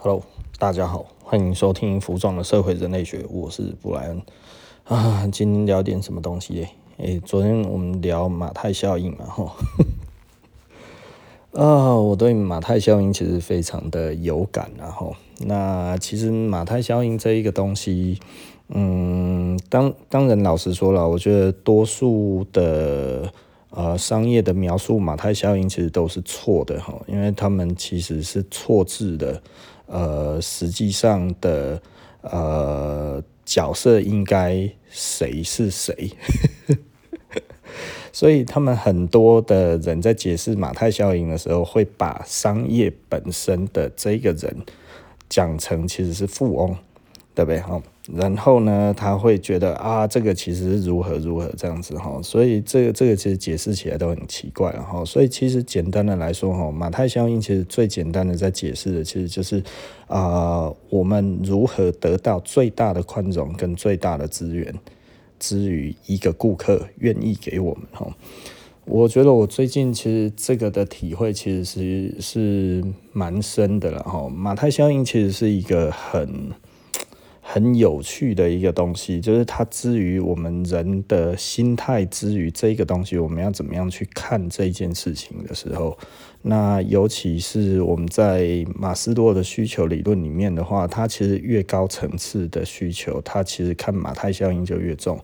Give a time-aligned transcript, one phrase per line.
[0.00, 0.22] Hello，
[0.60, 4.22] 大家好，欢迎收听服装的社会人类学，我是布莱恩
[4.84, 5.26] 啊。
[5.26, 6.68] 今天聊点什么东西？
[6.98, 9.50] 诶，昨天我们聊马太效应嘛，吼。
[11.52, 18.20] 啊，我对马太效应其实非常的有感，然后那其实马太效应这一个东西，
[18.68, 23.32] 嗯，当当然老实说了，我觉得多数的。
[23.70, 29.42] 呃，商业的描述马太效应其实都是错的哈，因为他们其实是错字的。
[29.88, 31.82] 呃，实际上的
[32.20, 36.10] 呃角色应该谁是谁？
[38.12, 44.56] 所以他们很多的人在解释马太效应的时候，会把商业本身的这个人
[45.28, 46.76] 讲成其实是富翁，
[47.34, 47.60] 对不对？
[47.60, 47.80] 哈。
[48.10, 55.04] 然后呢，他会觉得啊，这个其实是如何如何这样子哈，所以这个这个其实解释起来都很奇怪哈。
[55.04, 59.62] 所以其实简单的来说哈，马太效应其实最简单的在解释的其实就是
[60.06, 64.74] 啊、我们如何得到最大的宽容跟最大的资源，
[65.38, 68.10] 之于一个顾客愿意给我们哈。
[68.86, 74.26] 我觉得我最近其实这个的体会其实是是蛮深的了哈。
[74.30, 76.50] 马太效应其实是一个很。
[77.50, 85.96] 很有趣的一个东西，就是它之于我们人的心态，之于这个东西，我们要怎么样去看这件事情的时候，
[86.42, 95.18] 那尤其是我们在马斯洛的需求理论里面的话，它其实越高层次的需求，它其实看马太效应就越重。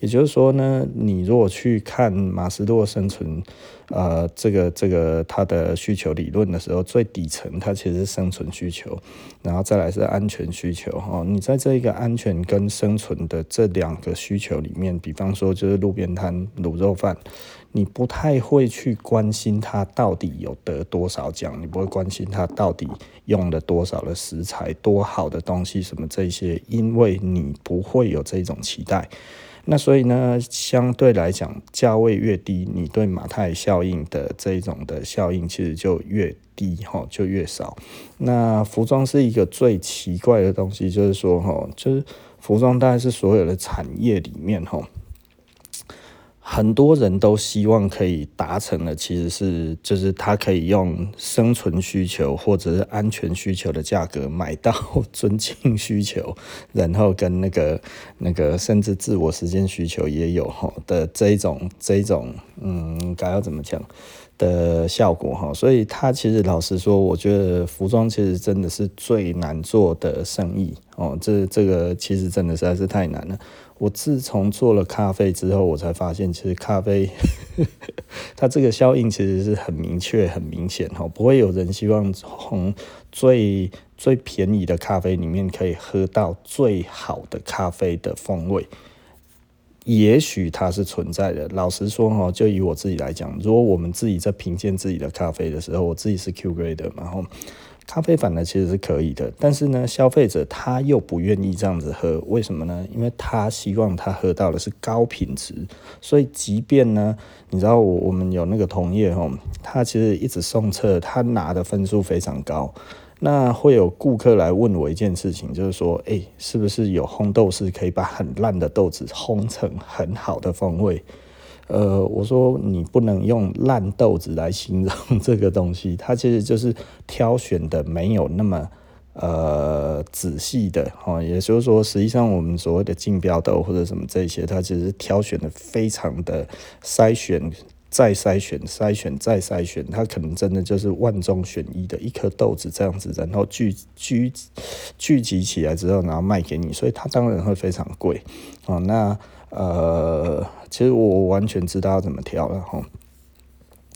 [0.00, 3.42] 也就是说呢，你如果去看马斯洛生存，
[3.88, 8.96] 呃，这个这个它的需求理论的时候，最底层它其实是生存需求，
[9.42, 10.92] 然后再来是安全需求。
[11.00, 17.16] 哈，你在这一个安全跟生存的这两个需求里面，比方说就是路边摊卤肉饭，
[17.72, 22.88] 你不太会去关心它到底有得多少奖，你不会关心它到底
[23.26, 29.08] 用了多少的食材，多好的东西什么这些，因为你不会有这种期待。
[29.70, 37.76] 那所以呢，相对来讲，价位越低，你对马太效应的这种的效应其实就越低哈，就越少。
[38.16, 42.02] 那服装是一个最奇怪的东西，就是说哈，就是
[42.38, 44.80] 服装大概是所有的产业里面哈。
[46.50, 54.72] 很多人都希望可以达成的，其实是就是他可以用生存需求或者是安全需求的价格买到
[55.12, 56.34] 尊敬需求，
[56.72, 57.78] 然后跟那个
[58.16, 63.84] 那个甚至自我实现需求也有哈的这一种这一种嗯，该要怎么讲
[64.38, 65.52] 的效果哈。
[65.52, 71.16] 所以他其实老实说，我觉得服装其实真的是最难做的生意哦。
[71.20, 73.38] 这这个其实真的实在是太难了。
[73.78, 77.08] 我自从做了咖啡之后，我才发现，其实咖啡
[78.36, 82.74] 它这个效应其实是很明确、很明显哈，不会有人希望从
[83.12, 88.66] 最最便宜的咖啡里面可以喝到最好的咖啡的风味。
[89.84, 91.48] 也许它是存在的。
[91.48, 97.24] 老实说哈，就以我自己来讲，如果我们自己在评鉴自己的咖啡的时候，我自己是 Q grade 的，然后。
[97.88, 102.86] 咖啡反而其实是可以的，但是呢，消费者他又不愿意这样子喝，为什么呢？
[102.94, 105.54] 因为他希望他喝到的是高品质，
[105.98, 107.16] 所以即便呢，
[107.48, 109.30] 你知道我我们有那个同业吼，
[109.62, 112.70] 他其实一直送测，他拿的分数非常高，
[113.20, 121.02] 那会有顾客来问我一件事情，就是说，哎、是不是有烘豆师可以把很烂的豆子烘成很好的风味？
[121.68, 126.74] 呃，我说你不能用烂豆子来形容这个东西，它其实就是
[127.06, 128.68] 挑选的没有那么
[129.12, 136.46] 呃仔细的哈，也就是说，实际上我们所谓的竞标豆或者什么这些，它其实挑选的非常的
[136.82, 137.50] 筛选
[137.90, 144.32] 再筛选筛选再筛选，它可能真的就是万中选一的一颗豆子这样子，然后聚聚
[144.96, 148.22] 聚集起来之后，然后卖给你，所以它当然会非常贵
[148.66, 148.78] 啊。
[148.78, 149.18] 那
[149.50, 150.46] 呃。
[150.70, 152.78] 其实我完全知道要怎么挑了哈。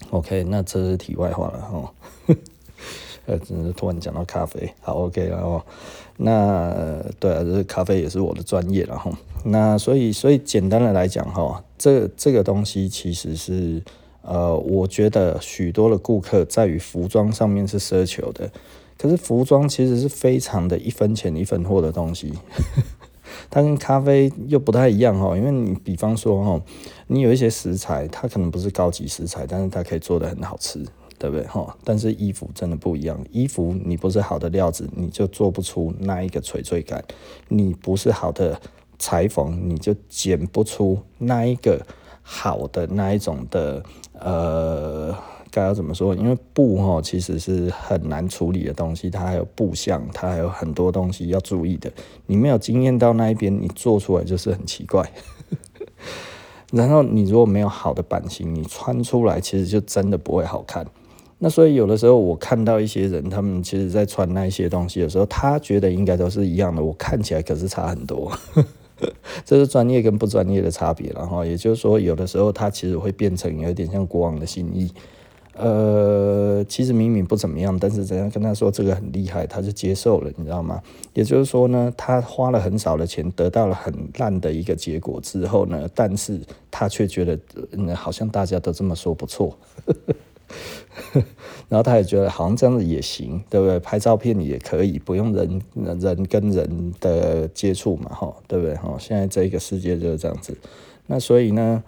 [0.09, 1.93] OK，那这是题外话了哈。
[3.27, 5.63] 呃，只是突然讲到咖啡，好 OK 然后
[6.17, 9.13] 那对啊，这是咖啡也是我的专业了哈。
[9.45, 13.83] 那所以所以简单的来讲哈，这这个东西其实是
[14.23, 18.51] 呃，我觉得许多的顾客在于服装上面是奢求的，
[18.97, 22.33] 可是服装其实是非常的一分钱一分货的东西。
[23.51, 26.63] 它跟咖啡又不太一样哈，因为你比方说哦，
[27.07, 30.85] 你有一些食材，它可能不是高级食材，但是它可以做得很好吃，
[31.19, 31.77] 对不对哈？
[31.85, 37.01] 但是衣服真的不一样，衣服你不是好的料子，你就做不出那一个垂坠感；
[37.49, 38.61] 你不是好的
[38.99, 41.85] 裁缝，你就剪不出那一个
[42.23, 43.83] 好的那一种的
[44.15, 45.15] 呃。
[45.53, 46.15] 该要怎么说？
[46.17, 51.93] 因为布哈其实是很难处理的东西，它还有布相，它还有很多东西要注意的。
[52.27, 55.09] 你没有经验到那一边，你做出来就是很奇怪。
[56.73, 60.87] 然后你如果没有好的版型，你穿出来其实就真的不会好看。
[61.39, 68.33] 那所以有的时候我看到一些人，他们其实在穿那一些东西的时候，他觉得应该都是一样的，我看起来可是差很多。
[69.45, 74.91] 这是专业跟不专业的差别，然后也就是说，有的时候他其实会变成有点像国王的新衣。
[75.63, 80.83] 呃，其实明明不怎么样，但是怎样跟他说这个很厉害，他就接受了，你知道吗？
[81.15, 87.39] 也就是说呢，他花了很少的钱，得到了很烂的一个结果之后呢，但是他却觉得，
[87.73, 89.57] 嗯，好像大家都这么说不错。
[91.71, 93.79] 然后他也觉得好像这样子也行，对不对？
[93.79, 98.75] 拍照片也可以，不用人人跟人的接触嘛，哈，对不对？
[98.77, 100.55] 哈，现在这个世界就是这样子。
[101.07, 101.83] 那所以呢，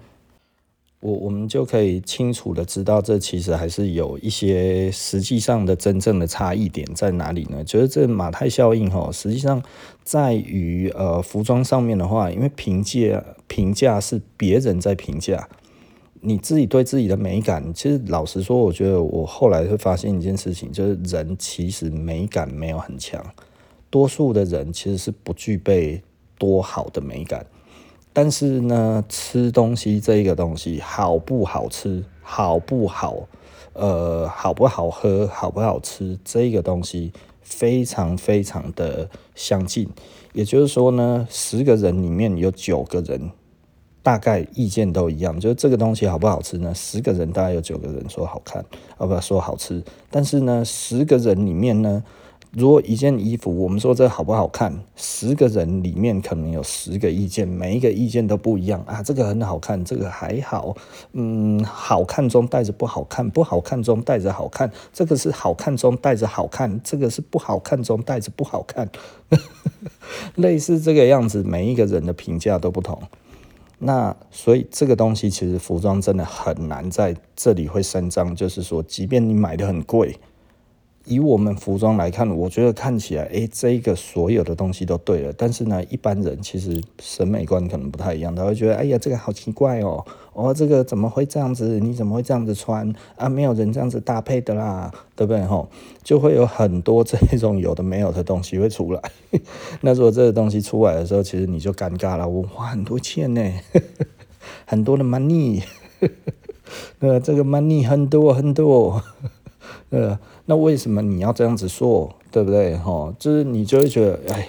[1.05, 7.63] 我我们就可以清楚的知道，这其实还是有一些实际上的真正的差异点在哪里呢？
[7.63, 9.63] 就是这马太效应，哈，实际上
[10.03, 15.47] 在于呃服装上面的话，因为评价评价是别人在评价。
[16.23, 23.23] 你自己对自己的美感，其实老实说，我觉得我后来会发现一件事情，就是人其实美感没有很强，
[23.91, 26.01] 多数的人其实是不具备
[26.39, 27.45] 多好的美感。
[28.15, 33.29] 但是呢，吃东西这个东西，好不好吃，好不好，
[33.75, 37.13] 呃，好不好喝，好不好吃，这个东西
[37.43, 39.87] 非常非常的相近。
[40.33, 43.31] 也就是说呢，十个人里面有九个人。
[44.05, 46.75] 大概意见都一样，就是这个东西好不好吃呢？
[46.75, 48.63] 十个人大概有九个人说好看，
[48.99, 49.83] 啊不说好吃。
[50.11, 52.05] 但是呢，十个人里面呢，
[52.57, 59.03] 如果一件衣服，我们说这好不好看，十个人里面可能有十个意见，每一个意见都不一样啊。
[59.03, 60.77] 这个很好看，这个还好，
[61.15, 68.89] 嗯，好看中带着不好看，不好看中带着好看，这个是好看中带着好看，这个是不好看中带着不好看，
[70.37, 73.03] 类似这个样子，每一个人的评价都不同。
[73.81, 80.17] 那所以这个东西其实服装真的很难在这里会声张，就是说，即便你买的很贵。
[81.07, 85.33] 以我们服装来看，我觉得看起来，哎，这个所有的东西都对了。
[85.37, 90.03] 但是呢，一般人其实审美观可能不太一样，他会觉得，哎呀，这个好奇怪哦，
[90.33, 91.79] 哦，这个怎么会这样子？
[91.79, 93.29] 你怎么会这样子穿啊？
[93.29, 95.45] 没有人这样子搭配的啦，对不对？
[95.45, 95.69] 吼，
[96.03, 99.03] 就会有很多这种有的没有的东西会出来。
[99.83, 102.27] 那如果这个东西出来的时候，其实你就尴尬了。
[102.27, 103.43] 我花很多钱呢，
[104.65, 105.63] 很多的 money，
[107.01, 109.03] 呃，这个 money 很多很多。
[109.91, 112.77] 呃，那为什么你要这样子说，对不对？
[112.79, 114.49] 哈，就是你就会觉得，哎，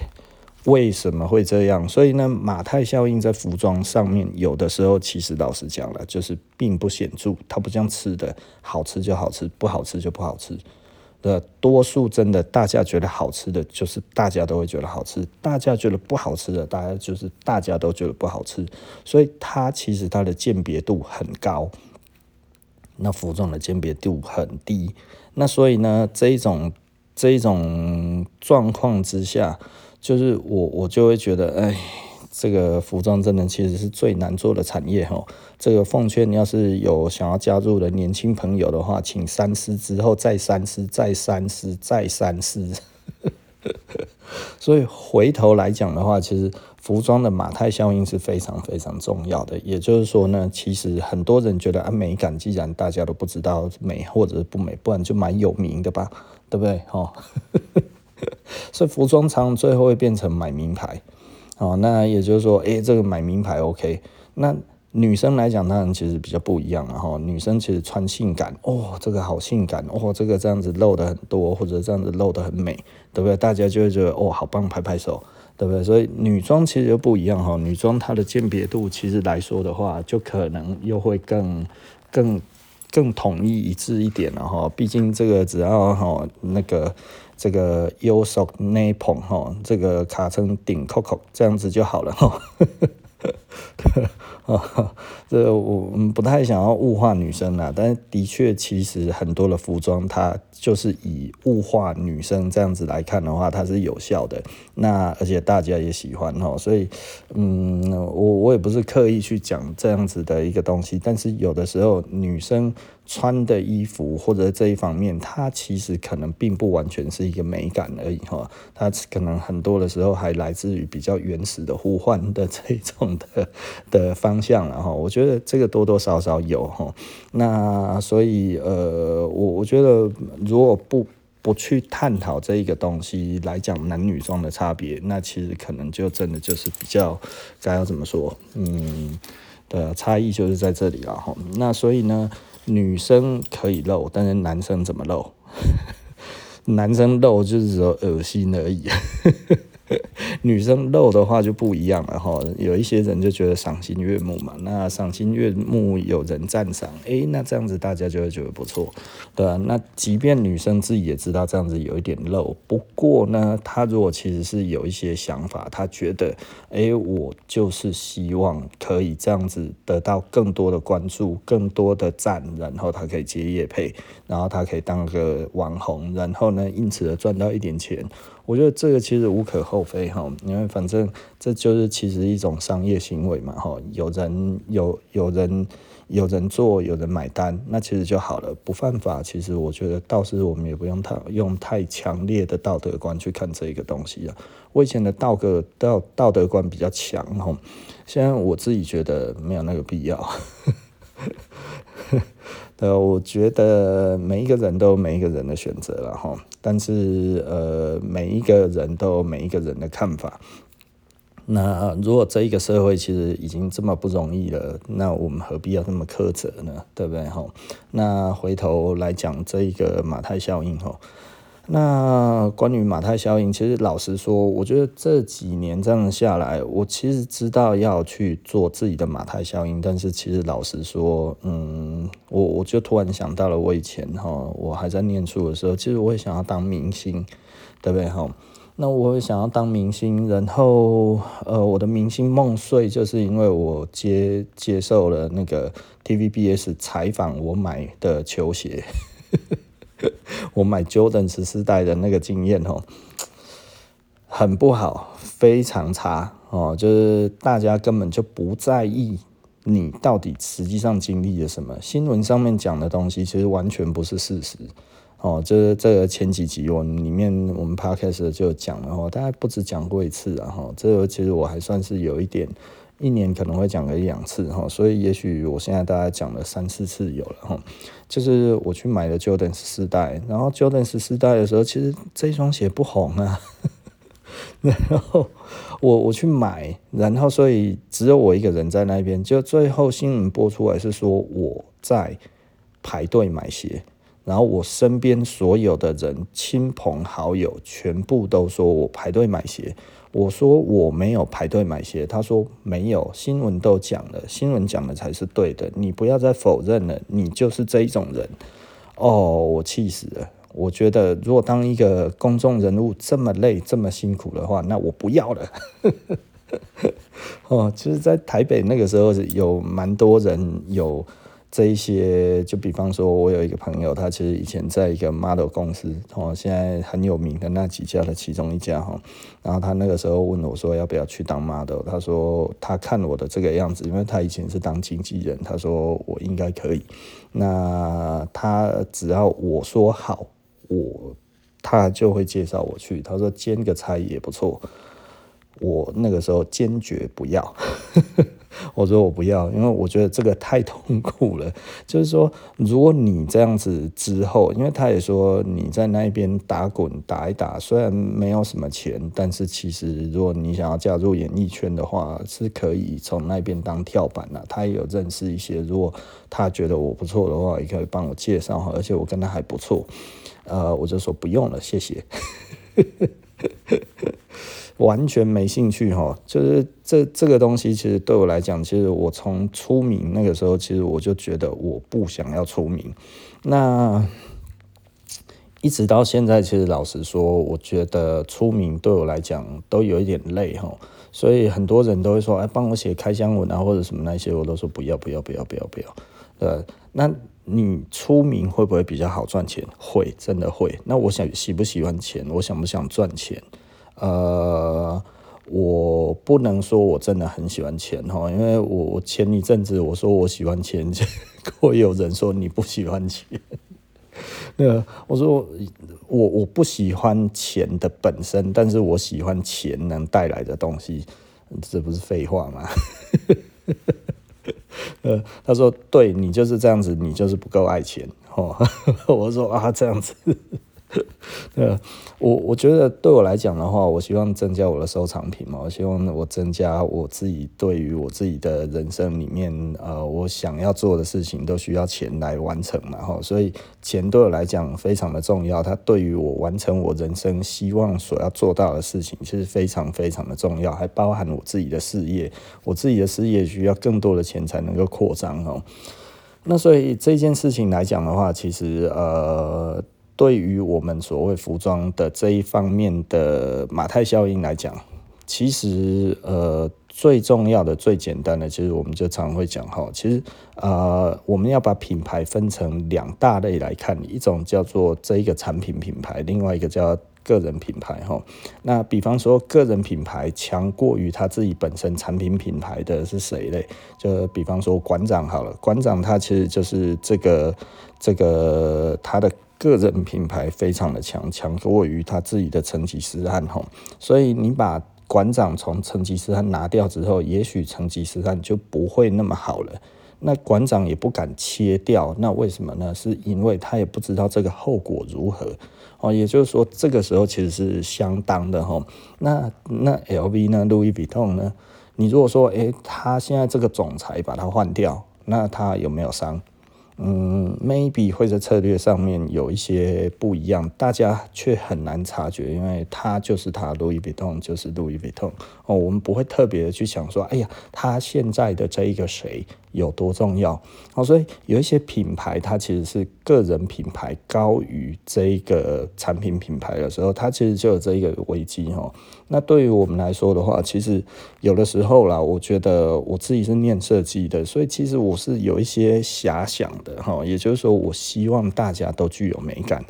[0.64, 1.88] 为什么会这样？
[1.88, 7.34] 所以呢，马太效应在服装上面，有的时候其实老实讲了，就是并不显著。
[7.48, 10.58] 它不像吃的，好吃就好吃，不好吃就不好吃。
[11.22, 18.64] 的多数真的，大家觉得好吃的，就是大家都会觉得好吃；大家觉得不好吃的，大家就是大家都觉得不好吃。
[19.04, 21.68] 所以它其实它的鉴别度很高。
[22.96, 24.94] 那服装的鉴别度很低，
[25.38, 26.72] 那所以呢，这一种
[27.14, 29.58] 这一种状况之下，
[30.00, 31.76] 就是我我就会觉得，哎，
[32.32, 35.22] 这个服装真的其实是最难做的产业哈。
[35.58, 42.72] 这个奉劝，要是有想要加入的年轻朋友的话，请三思之后再三思，再三思，再三思。
[44.58, 46.50] 所以回头来讲的话，其实
[46.86, 49.58] 服装的马太效应是非常非常重要的。
[49.64, 56.08] 也就是说呢，其实很多人觉得啊，美感既然大家都不知道美或者是不美，不然就买有名的吧，
[56.48, 56.80] 对不对？
[56.92, 57.12] 哦，
[58.70, 61.02] 所以服装厂最后会变成买名牌。
[61.58, 64.00] 哦，那也就是说，诶，这个买名牌 OK，
[64.34, 64.54] 那。
[64.92, 72.72] 女生来讲，当然其实比较不一样，然后女生其实穿性感，哦，这个好性感，哦，这个这样子露的很多，或者这样子露的很美，
[73.12, 73.36] 对不对？
[73.36, 75.22] 大家就会觉得哦，好棒，拍拍手，
[75.56, 75.82] 对不对？
[75.82, 81.66] 所以女装其实就不一样哈，女装它的鉴别度其实来说的话，就可能又会更
[82.10, 82.40] 更
[82.90, 84.70] 更统一一致一点了哈。
[84.76, 86.94] 毕竟这个只要哈那个
[87.36, 92.40] 这个右手内捧哈，这个卡成顶扣扣这样子就好了哈。
[94.46, 94.94] 啊，
[95.28, 104.40] 这我们不太想要物化女生啦，但是的确，其实很多的服装，它就是以物化女生这样子来看的话，它是有效的。
[104.74, 106.88] 那而且大家也喜欢哈，所以
[107.34, 112.72] 嗯，我我也不是刻意去讲这样子的一个东西，但是有的时候女生
[113.04, 123.45] 穿的衣服或者这一方面，它其实可能并不完全是一个美感而已哈，它可能很多的时候还来自于比较原始的呼唤的这种的。
[123.90, 124.90] 的方向了哈。
[124.90, 126.94] 我觉得这个多多少少有哈。
[127.32, 130.10] 那所以呃，我我觉得
[130.44, 131.06] 如果不
[131.42, 137.20] 不去探讨这一个东西来讲男女装的差别，那其实可能就真的就是比较
[137.62, 138.36] 该要怎么说？
[138.54, 139.18] 嗯，
[139.68, 141.34] 的差异就是在这里了哈。
[141.54, 142.30] 那所以呢，
[142.64, 145.30] 女生可以露，但是男生怎么露？
[146.68, 148.88] 男生露就是恶心而已。
[150.42, 158.92] 女生露的话就不一样了哈，有一些人就觉得赏心悦目嘛，那赏心悦目有人赞赏，诶，那这样子大家就会觉得不错，
[159.34, 166.34] 对啊，那即便女生自己也知道这样子有一点露，不过呢，她如果其实是有一些想法，她觉得，
[166.70, 173.94] 诶，我就是希望可以这样子得到更多的关注，更多的赞，然后她可以接业配，
[174.26, 178.04] 然后他可以当个网红，然后呢，因此而赚到一点钱。
[178.44, 185.66] 我觉得这个其实无可厚非哈，因为反正这就是其实一种商业行为嘛哈，有人有有人
[186.06, 189.20] 有人做，有人买单，那其实就好了，不犯法。
[189.20, 194.36] 其实我觉得倒是我们也不用太用太强烈的道德观去看这一个东西啊。
[194.72, 197.58] 我以前的道德道道德观比较强哈，
[198.06, 200.24] 现在我自己觉得没有那个必要。
[202.78, 210.40] 呃，我觉得每一个人都有每一个人的选择了哈，但是呃，每一个人都有每一个人的看法。
[211.46, 216.84] 那如果这一个社会其实已经这么不容易了，那我们何必要这么苛责呢？
[216.94, 217.46] 对不对哈？
[217.92, 220.98] 那回头来讲这一个马太效应哈。
[221.68, 237.26] 那关于马太效应，其实老实说，我觉得这几年这样下来，我其实知道要去做自己的马太效应，但是其实老实说，嗯，我我就突然想到了我以前哈，我还在念书的时候，其实我也想要当明星，
[237.82, 238.28] 对不对哈？
[238.76, 245.72] 那我也想要当明星，然后呃，我的明星梦碎，就是因为我接接受了那个
[246.04, 248.84] TVBS 采访我买的球鞋。
[250.54, 252.82] 我买 Jordan 十四代的那个经验哦，
[254.26, 256.76] 很不好，非常差哦。
[256.78, 259.18] 就是大家根本就不在意
[259.64, 264.58] 你到底实际上经历了什么，新闻上面讲的东西其实完全不是事实
[265.20, 265.42] 哦。
[265.44, 270.72] 就是这个前几集我里面我们 Podcast 就讲了哦，大概不止讲过一次啊哈。
[270.76, 272.48] 这个其实我还算是有一点。
[272.98, 277.62] 一年可能会讲个一两次哈，所以也许我现在大概讲了三四次有了哈。
[278.08, 283.40] 就是我去买了 Jordan 十四代，然后 Jordan 十四代的时候，其实这双鞋不红啊。
[284.60, 285.28] 然后
[285.80, 289.22] 我我去买，然后所以只有我一个人在那边。
[289.22, 292.18] 就最后新闻播出来是说我在
[292.82, 293.82] 排队买鞋，
[294.26, 299.74] 然后我身边所有的人、亲朋好友全部都说我排队买鞋。
[300.10, 308.28] 我说我没有排队买鞋，他说没有，新闻都讲了，新闻讲的才是对的，你不要再否认了，你就是这一种人。
[308.96, 310.28] 哦，我气死了！
[310.54, 315.52] 我觉得如果当一个公众人物这么累、这么辛苦的话，那我不要了。
[317.46, 321.06] 哦，其实，在台北那个时候有蛮多人有。
[321.56, 329.00] 这一些，就比方说，我有一个朋友，他其实以前在一个 model 公司，哦，现在很有名的那几家的其中一家哈。
[329.42, 331.80] 然后他那个时候问我说，要不要去当 model？
[331.86, 336.84] 他说他看我的这个样子，因为他以前是当经纪人，他说我应该可以。
[337.32, 340.26] 那他只要我说好，
[340.68, 341.16] 我
[341.62, 343.00] 他就会介绍我去。
[343.00, 344.60] 他说兼个差也不错。
[345.62, 347.56] 我那个时候坚决不要。
[348.74, 351.52] 我说我不要，因为我觉得这个太痛苦了。
[351.86, 364.44] 就是说，如果你这样子之后，因为他也说你在那边打滚打一打，虽然没有什么钱，但是其实如果你想要加入演艺圈的话，是可以从那边当跳板的。
[364.48, 365.92] 他也有认识一些，如果
[366.28, 368.72] 他觉得我不错的话，也可以帮我介绍。
[368.74, 369.86] 而且我跟他还不错，
[370.44, 372.04] 呃，我就说不用了，谢谢。
[374.78, 382.94] 完全没兴趣哈，就是这这个东西，其实对我来讲，其实我从出名那个时候，其实我就觉得我不想要出名。
[383.42, 384.06] 那
[385.62, 390.76] 一直到现在，其实老实说，我觉得出名对我来讲都有一点累哈。
[391.10, 395.96] 所以很多人都会说，哎，帮我写开箱文啊，或者什么那些，我都说不要不要不要不要不要。
[396.40, 397.10] 呃，那
[397.44, 399.64] 你出名会不会比较好赚钱？
[399.78, 400.78] 会，真的会。
[400.84, 402.26] 那我想喜不喜欢钱？
[402.28, 403.42] 我想不想赚钱？
[404.00, 405.02] 呃，
[405.50, 411.04] 我不能说我真的很喜欢钱哈，因为我前一阵子我说我喜欢钱， 结
[411.60, 413.26] 果有人说你不喜欢钱。
[414.56, 415.46] 那我说
[416.08, 421.04] 我我不喜欢钱的本身，但是我喜欢钱能带来的东西。
[421.62, 422.68] 这不是废话吗？
[425.02, 428.56] 呃，他说对你就是这样子，你就是不够爱钱哦。
[429.06, 430.14] 我说啊，这样子。
[431.56, 431.78] 呃，
[432.20, 439.52] 我我觉得对我来讲的话，我希望增加我的收藏品嘛，我希望我增加我自己对于我自己的人生里面，
[439.82, 443.52] 呃，我想要做的事情都需要钱来完成嘛，哈，所以
[443.82, 452.30] 钱对我来讲非常的重要，它对于我完成我人生希望所要做到的事情，其实非常非常的重要，还包含我自己的事业，
[452.62, 455.60] 我自己的事业需要更多的钱才能够扩张哦。
[456.44, 459.82] 那所以这件事情来讲的话，其实呃。
[460.16, 464.74] 对于我们所谓服装的这一方面的马太效应来讲，
[465.26, 470.22] 其实呃最重要的、最简单的，其实我们就常会讲哈，其实
[470.54, 478.18] 呃我们要把品牌分成两大类来看，一种叫做这一个产品品牌，另外一个叫个人品牌哈。
[478.62, 483.66] 那比方说个人品牌强过于他自己本身产品品牌的是谁嘞？
[483.98, 487.54] 就比方说馆长好了，馆长他其实就是这个
[487.98, 489.30] 这个他的。
[489.58, 493.64] 个人品牌非常的强，强过于他自己的成吉思汗吼，
[493.98, 499.72] 所以你把馆长从成吉思汗拿掉之后，也许成吉思汗就不会那么好了。
[500.18, 502.94] 那馆长也不敢切掉，那为什么呢？
[502.94, 505.46] 是因为他也不知道这个后果如何
[506.00, 506.10] 哦。
[506.12, 508.82] 也就是说，这个时候其实是相当的吼。
[509.18, 510.64] 那那 LV 呢？
[510.64, 511.52] 路易威登呢？
[511.96, 516.40] 你如果说，诶，他现在这个总裁把他换掉，那他有没有伤？
[516.98, 525.30] 嗯，maybe 会在策略上面有一些不一样，大家却很难察觉，因为他就是他，Louis Vuitton 就是路易比通
[525.66, 530.60] 哦，我们不会特别的去想说，哎呀，他现在的这一个谁有多重要
[530.94, 538.92] 哦，所以有一些品牌，它其实是个人品牌高于这一个产品品牌的时候，它其实就有这一个危机哈。
[539.28, 541.02] 那对于我们来说的话，其实
[541.40, 547.24] 有的时候啦，我觉得我自己是念设计的，所以其实我是有一些遐想的哈。
[547.24, 549.84] 也就是说，我希望大家都具有美感。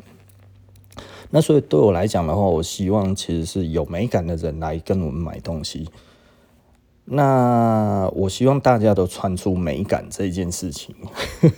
[1.29, 5.89] 那所以对我来讲的话，我希望其实是有美感的人来跟我们买东西。
[7.05, 10.95] 那我希望大家都穿出美感这件事情，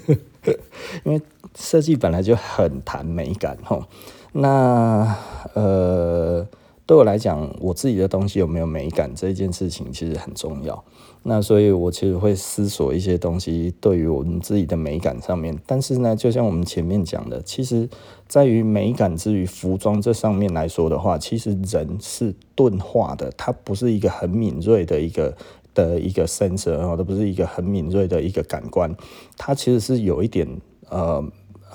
[1.04, 1.22] 因为
[1.56, 3.88] 设计本来就很谈美感哈。
[4.32, 5.16] 那
[5.54, 6.48] 呃。
[6.90, 10.84] 对我来讲，我自己的东西有没有美感这件事情其实很重要。
[11.22, 15.56] 那所以，我其实会思索一些东西对于我们自己的美感上面。
[15.68, 17.88] 但是呢，就像我们前面讲的，其实
[18.28, 25.38] 在于美感之于服装这上面来说的话，其实人是钝化的，它不是一个很敏锐的一个
[25.76, 28.92] 的一个 sensor 哦，它不是一个很敏锐的一个感官，
[29.38, 30.48] 它其实是有一点
[30.90, 31.24] 呃，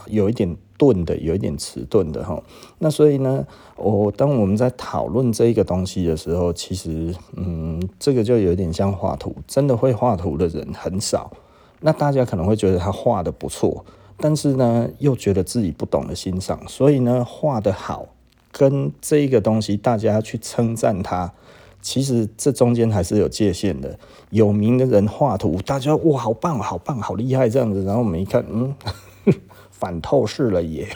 [0.09, 0.57] 有一点。
[0.77, 2.43] 钝的有一点迟钝的哈，
[2.79, 11.31] 那所以呢，我当我们在讨论这一个东西的时候，其实嗯，这个就有点像画图，真的会画图的人很少。
[11.81, 13.85] 那大家可能会觉得他画得不错，
[14.17, 18.07] 但是呢，又觉得自己不懂得欣赏，所以呢，画得好
[18.51, 21.33] 跟这一个东西大家去称赞他，
[21.83, 23.99] 其实这中间还是有界限的。
[24.31, 28.75] 有名的人画图，大家哇，好棒，好棒，好厉害这样子，然后我们一看，嗯。
[29.85, 30.88] 反透视了也，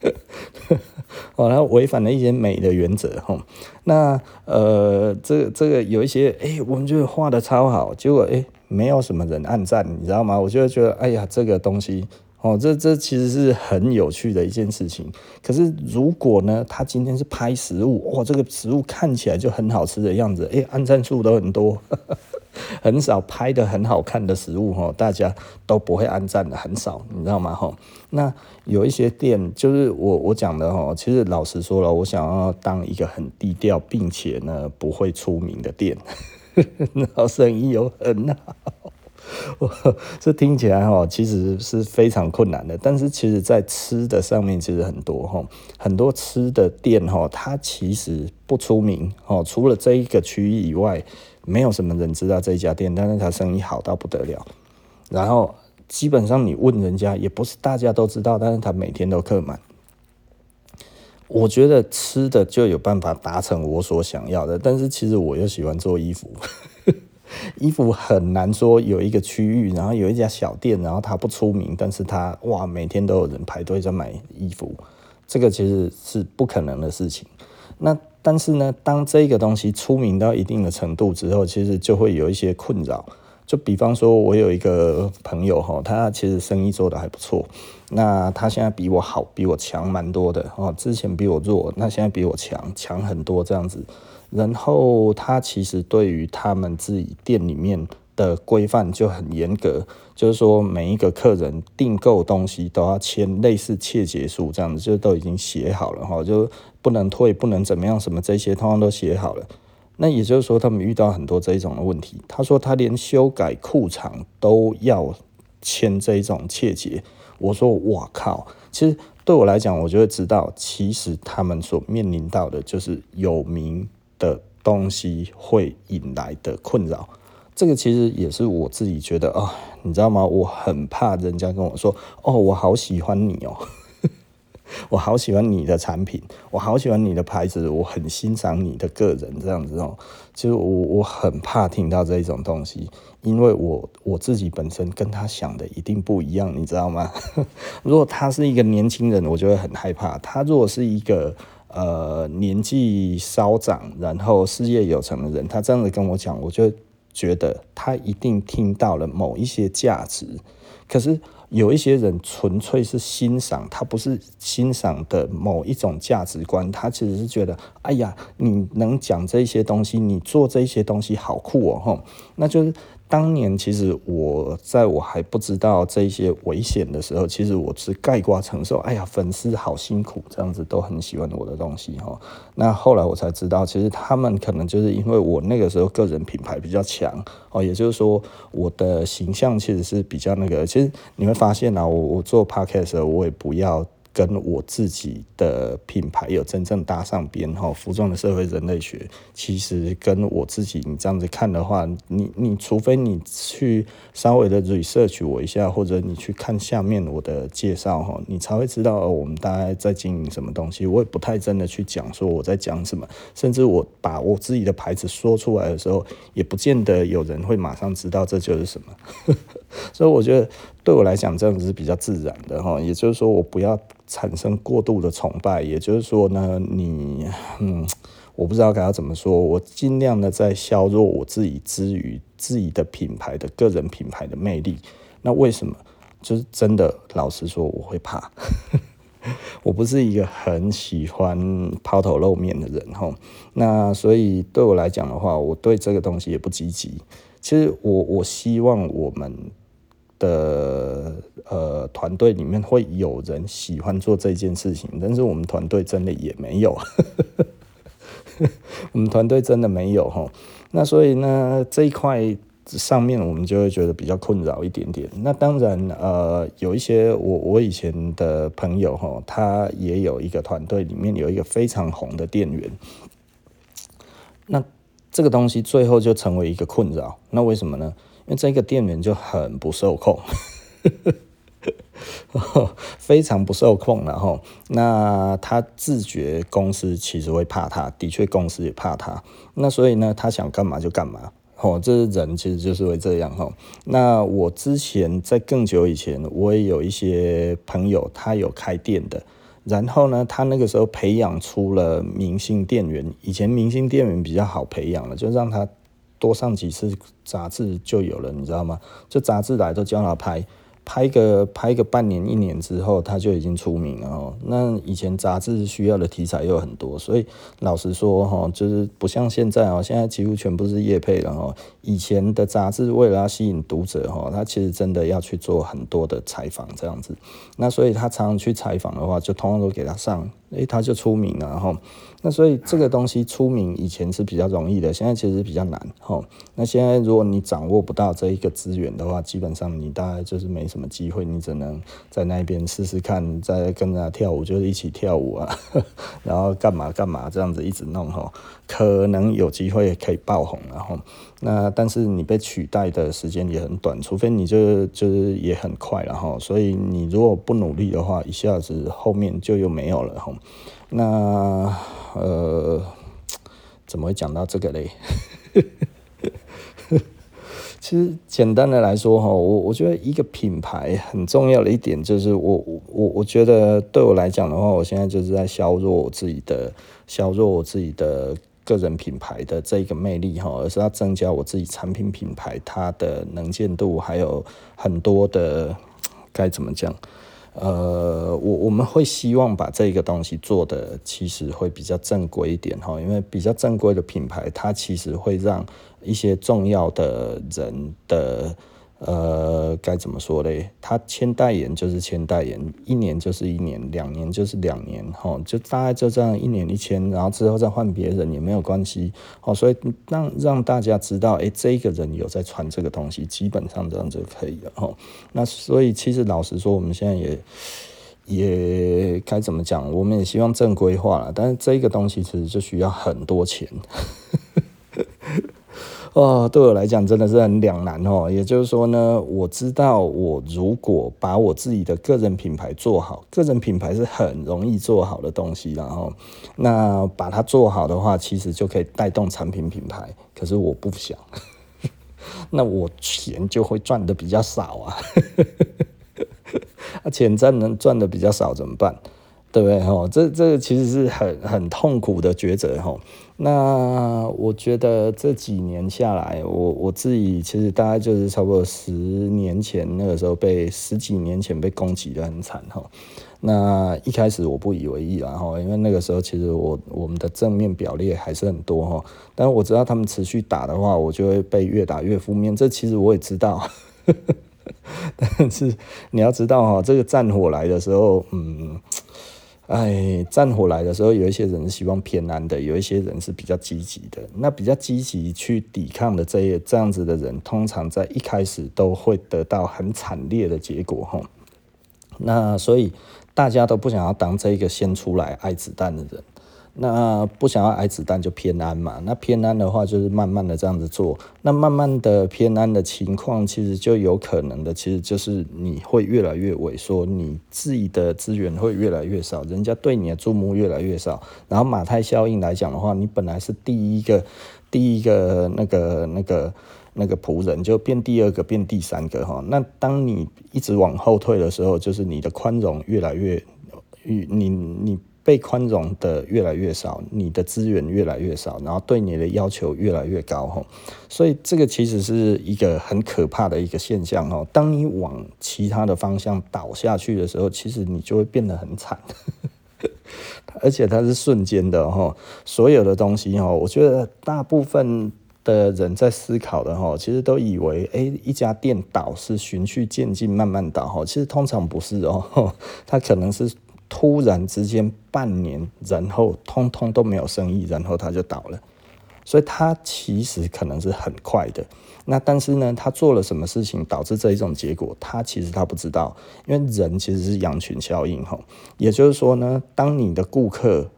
[1.36, 3.44] 哦，然后违反了一些美的原则哈。
[3.84, 10.40] 那呃，这个这个有一些哎、我们就画的超好，结果哎、没有什么人暗赞，你知道吗？
[10.40, 12.08] 我就觉得哎呀，这个东西
[12.40, 15.10] 哦，这这其实是很有趣的一件事情。
[15.42, 21.78] 可是如果呢，他今天是拍食物，哇，这个食物看起来就很好吃的样子，哎、按赞数都很多。
[22.82, 25.32] 很少拍的很好看的食物哈，大家
[25.64, 27.54] 都不会按赞的，很少，你知道吗？
[27.54, 27.72] 哈，
[28.10, 35.96] 那有一些店，就是我我讲的哈，其实老实说了，我想要当一个很低调，并且呢不会出名的店，
[36.94, 38.92] 然后生意又很好，
[39.58, 39.70] 我
[40.18, 42.78] 这听起来哈，其实是非常困难的。
[42.78, 45.44] 但是其实，在吃的上面，其实很多哈，
[45.78, 51.04] 很多吃的店哈，它其实不出名哦，除了这一个区域以外。
[51.46, 54.46] 没有什么人知道这家店，但是它生意好到不得了。
[55.08, 55.54] 然后
[55.88, 59.58] 基本上你问人家，也不是大家都知道，但是他每天都客满。
[61.28, 66.30] 我觉得吃的就有办法达成我所想要的，但是其实我又喜欢做衣服，
[67.58, 74.74] 衣服很难说有一个区域，然后有一家小店，然后他不出名，但是他哇每天都有人排队在买衣服，
[75.26, 77.26] 这个其实是不可能的事情。
[77.78, 83.04] 那但是呢，当这个东西出名到一定的程度之后，其实就会有一些困扰。
[83.46, 87.46] 就比方说，我有一个朋友哈，他其实生意做得还不错。
[87.88, 90.74] 那他现在比我好，比我强蛮多的哦。
[90.76, 93.82] 之前比我弱，那现在比我强，强很多这样子。
[94.30, 106.50] 然后他其实对于他们自己店里面的规范就很严格，就是说每一个客人订购东西都要签类似切结书这样子，就都已经写好了哈，就
[106.82, 109.46] 不能退，不能怎么样，什么这些通通都写好了。
[109.96, 112.20] 那也就是说，他们遇到很多这种的问题。
[112.28, 115.12] 他说他连修改裤长都要
[115.60, 117.02] 签这种切结。
[117.38, 118.46] 我说我靠！
[118.70, 123.88] 其实对我来讲，我就会知道，其实他们所面临到的就是有名
[124.18, 127.08] 的东西会引来的困扰。
[127.54, 129.50] 这个其实也是我自己觉得啊、哦，
[129.82, 130.24] 你知道吗？
[130.24, 133.56] 我很怕人家跟我说哦，我好喜欢你哦。
[134.90, 139.96] 我好喜欢你的产品，我好喜欢你的牌子，我很欣赏你的个人这样子哦。
[140.34, 142.88] 其实我我很怕听到这一种东西，
[143.22, 147.10] 因为我我自己本身跟他想的一定不一样，你知道吗？
[147.82, 151.34] 如果他是一个年轻人，我就会很害怕；他如果是一个
[151.68, 156.72] 呃年纪稍长，然后事业有成的人，他这样子跟我讲，我就
[157.12, 160.26] 觉得他一定听到了某一些价值。
[160.88, 161.20] 可是。
[161.50, 172.00] 有一些人纯粹是欣赏，他不是欣赏的某一种价值观，他其实是觉得，哎呀，你能讲这些东西，你做这些东西好酷哦，吼，
[172.36, 172.74] 那就是。
[173.08, 178.78] 当年其实我在我还不知道这些危险的时候，其实我是概括承受。
[178.78, 182.20] 哎呀，粉丝好辛苦，这样子都很喜欢我的东西哈。
[182.54, 190.66] 那后来我才知道，其实他们可能就是因为我那个时候个人品牌比较强哦，也就是说我的形象其实是比较那个。
[190.66, 193.86] 其实你会发现啊，我我做 podcast 的时候，我也不要。
[194.18, 210.84] 跟我自己的品牌有真正搭上边哈，服装的社会人类学，其实跟我自己你这样子看的话，你你除非你去稍微的 research 我一下，或者你去看下面我的介绍哈，你才会知道我们大概在经营什么东西。
[210.84, 216.04] 我也不太真的去讲说我在讲什么，甚至我把我自己的牌子说出来的时候，
[216.34, 219.36] 也不见得有人会马上知道这就是什么。
[219.92, 220.48] 所以我觉得
[220.88, 223.78] 对我来讲这样子是比较自然的哈，也就是说我不要。
[224.10, 227.26] 产生过度的崇拜，也就是说呢，你
[227.60, 227.86] 嗯，
[228.34, 234.78] 我不知道该要怎么说，我尽量的在削弱我自己之于自己的品牌的个人品牌的魅力。
[235.20, 235.76] 那为什么？
[236.22, 238.32] 就是真的，老实说，我会怕。
[239.62, 243.14] 我不是一个很喜欢抛头露面的人哈。
[243.52, 246.94] 那所以对我来讲的话，我对这个东西也不积极。
[247.42, 249.50] 其实我我希望我们。
[250.18, 251.14] 的
[251.48, 256.76] 呃团队里面会有人喜欢做这件事情，但是我们团队真的也没有，
[258.92, 260.30] 我们团队真的没有哈。
[260.70, 265.08] 那所以呢，这一块上面我们就会觉得比较困扰一点点。
[265.22, 272.70] 那当然呃有一些我我以前的朋友哈，他也有一个团队里面有一个非常红的店员，
[274.46, 274.62] 那
[275.10, 277.18] 这个东西最后就成为一个困扰。
[277.30, 277.94] 那为什么呢？
[278.28, 280.20] 因为这个店员就很不受控，
[282.98, 284.38] 非常不受控，然后
[284.68, 289.22] 那他自觉公司其实会怕他，的确公司也怕他，
[289.54, 293.50] 那所以呢，他想干嘛就干嘛，哦，这人其实就是会这样哈。
[293.86, 299.22] 那我之前在更久以前，我也有一些朋友，他有开店的，
[299.64, 305.66] 然后呢，他那个时候培养出了明星店员，以前明星店员比较好培养了，就让他。
[306.18, 308.80] 多上几次杂志就有了，你知道吗？
[309.08, 310.46] 就杂志来都叫他拍。
[310.90, 314.34] 拍个拍个半年一年之后，他就已经出名了哦。
[314.46, 317.26] 那以前杂志需要的题材又很多，所以
[317.58, 321.54] 老实说哈，就是不像现在哦，现在几乎全部是业配了哈。
[321.82, 327.14] 以前的杂志为了要吸引读者哈，他其实真的要去做很多的采访这样子。
[327.58, 331.78] 那所以他常常去采访的话，就通通都给他上，诶，他就出名了哈。
[332.20, 336.20] 那所以这个东西出名以前是比较容易的，现在其实比较难哈。
[336.56, 340.88] 那现在如果你掌握不到这一个资源的话，基本上你大概就是没什么。
[340.88, 341.22] 机会？
[341.22, 345.58] 你只能在那边试试看，再跟着他跳舞，就是一起跳舞啊，
[346.24, 348.32] 然后干嘛干嘛这样子一直弄哈，
[348.66, 350.98] 可能有机会可以爆红，然后
[351.40, 360.32] 那但是你被取代的时间也很短，除非你就就是也很快了哈，所以你如果不努力的话，一下子后面就又没有了哈。
[360.90, 361.76] 那
[362.18, 362.82] 呃，
[363.86, 364.90] 怎么会讲到这个嘞？
[367.80, 376.70] 其实简单的来说哈，我我觉得一个品牌很重要的一点就是我我我我觉得对我来讲的话，我现在就是在削弱我自己的
[377.06, 384.44] 削弱我自己的个人品牌的这个魅力哈，而是要增加我自己产品品牌它的能见度，还有
[384.76, 385.74] 很多的
[386.32, 386.94] 该怎么讲？
[387.60, 395.64] 呃，我我们会希望把这个东西做的其实会比较正规一点哈，因为比较正规的品牌，它其实会让
[396.02, 398.56] 一些重要的人的。
[399.00, 400.68] 呃，该怎么说嘞？
[400.80, 409.76] 他签代言就是签代言，一年就是一年，两年就是两年，吼，就大概就这样一年一签，然后之后再换别人也没有关系，哦，所以
[410.08, 414.96] 让让大家知道，哎，这个人有在传这个东西，基本上这样就可以了，吼。
[415.30, 417.38] 那所以其实老实说，我们现在也
[418.26, 419.92] 也该怎么讲？
[419.92, 423.68] 我们也希望正规化了，但是这个东西其实就需要很多钱。
[426.18, 428.28] 哦，对我来讲真的是很两难哦。
[428.28, 436.12] 也就是说呢，我知道我如果把我自己的个人品牌做好，个人品牌是很容易做好的东西，然后
[436.56, 440.12] 那把它做好的话，其实就可以带动产品品牌。
[440.34, 441.16] 可是我不想，
[442.50, 444.96] 那我钱就会赚的比较少啊。
[447.04, 448.92] 啊，钱赚能赚的比较少怎么办？
[449.52, 449.78] 对不对？
[449.86, 452.96] 哦，这这个其实是很很痛苦的抉择哈。
[453.40, 462.84] 那我觉得这几年下来，我我自己其实大概就是差不多十年前那个时候被十几年前被攻击的很惨哈。
[463.40, 469.04] 那一开始我不以为意，然后因为那个时候其实我我们的正面表列还是很多哈，
[469.36, 472.56] 但我知道他们持续打的话，我就会被越打越负面。
[472.56, 473.62] 这其实我也知道，
[475.16, 475.72] 但是
[476.10, 478.80] 你要知道哈，这个战火来的时候，嗯。
[479.68, 484.22] 哎，战火来的时候，有一些人是希望偏安的，有一些人是比较积极的。
[484.34, 491.22] 那比较积极去抵抗的这些这样子的人，通常在一开始都会得到很惨烈的结果，吼。
[492.16, 492.90] 那所以
[493.34, 496.22] 大家都不想要当这一个先出来挨子弹的人。
[496.80, 514.24] 那不想要挨子弹就偏安嘛，那偏安的话就是慢慢的这样子做，那慢慢的偏安的情况，其实就有可能的，其实就是你会越来越萎缩，你自己的资源会越来越少，人家对你的注目越来越少，然后马太效应来讲的话，你本来是第一个
[514.70, 516.54] 第一个那个那个
[516.94, 523.42] 那个仆人，就变第二个变第三个哈，那当你一直往后退的时候，就是你的宽容越来越，
[524.04, 524.96] 你你。
[525.28, 530.64] 被宽容的越来越少，你的资源越来越少，然后对你的要求越来越高吼，
[531.06, 534.46] 所以这个其实是一个很可怕的一个现象哦。
[534.54, 538.98] 当你往其他的方向倒下去的时候，其实你就会变得很惨，
[540.62, 542.16] 而且它是瞬间的哈。
[542.46, 545.12] 所有的东西哈，我觉得大部分
[545.44, 552.54] 的人在思考的哈，其实都以为诶，一家店倒是循序渐进慢慢倒哈，其实通常不是哦，
[552.88, 553.52] 它可能是。
[553.88, 558.60] 突然之间半年，然后通通都没有生意，然后他就倒了，
[559.24, 561.64] 所以他其实可能是很快的。
[562.04, 564.96] 那但是呢，他做了什么事情导致这一种结果？
[564.98, 568.40] 他其实他不知道，因为人其实是羊群效应吼，
[568.76, 570.90] 也就是说呢，当你的顾客。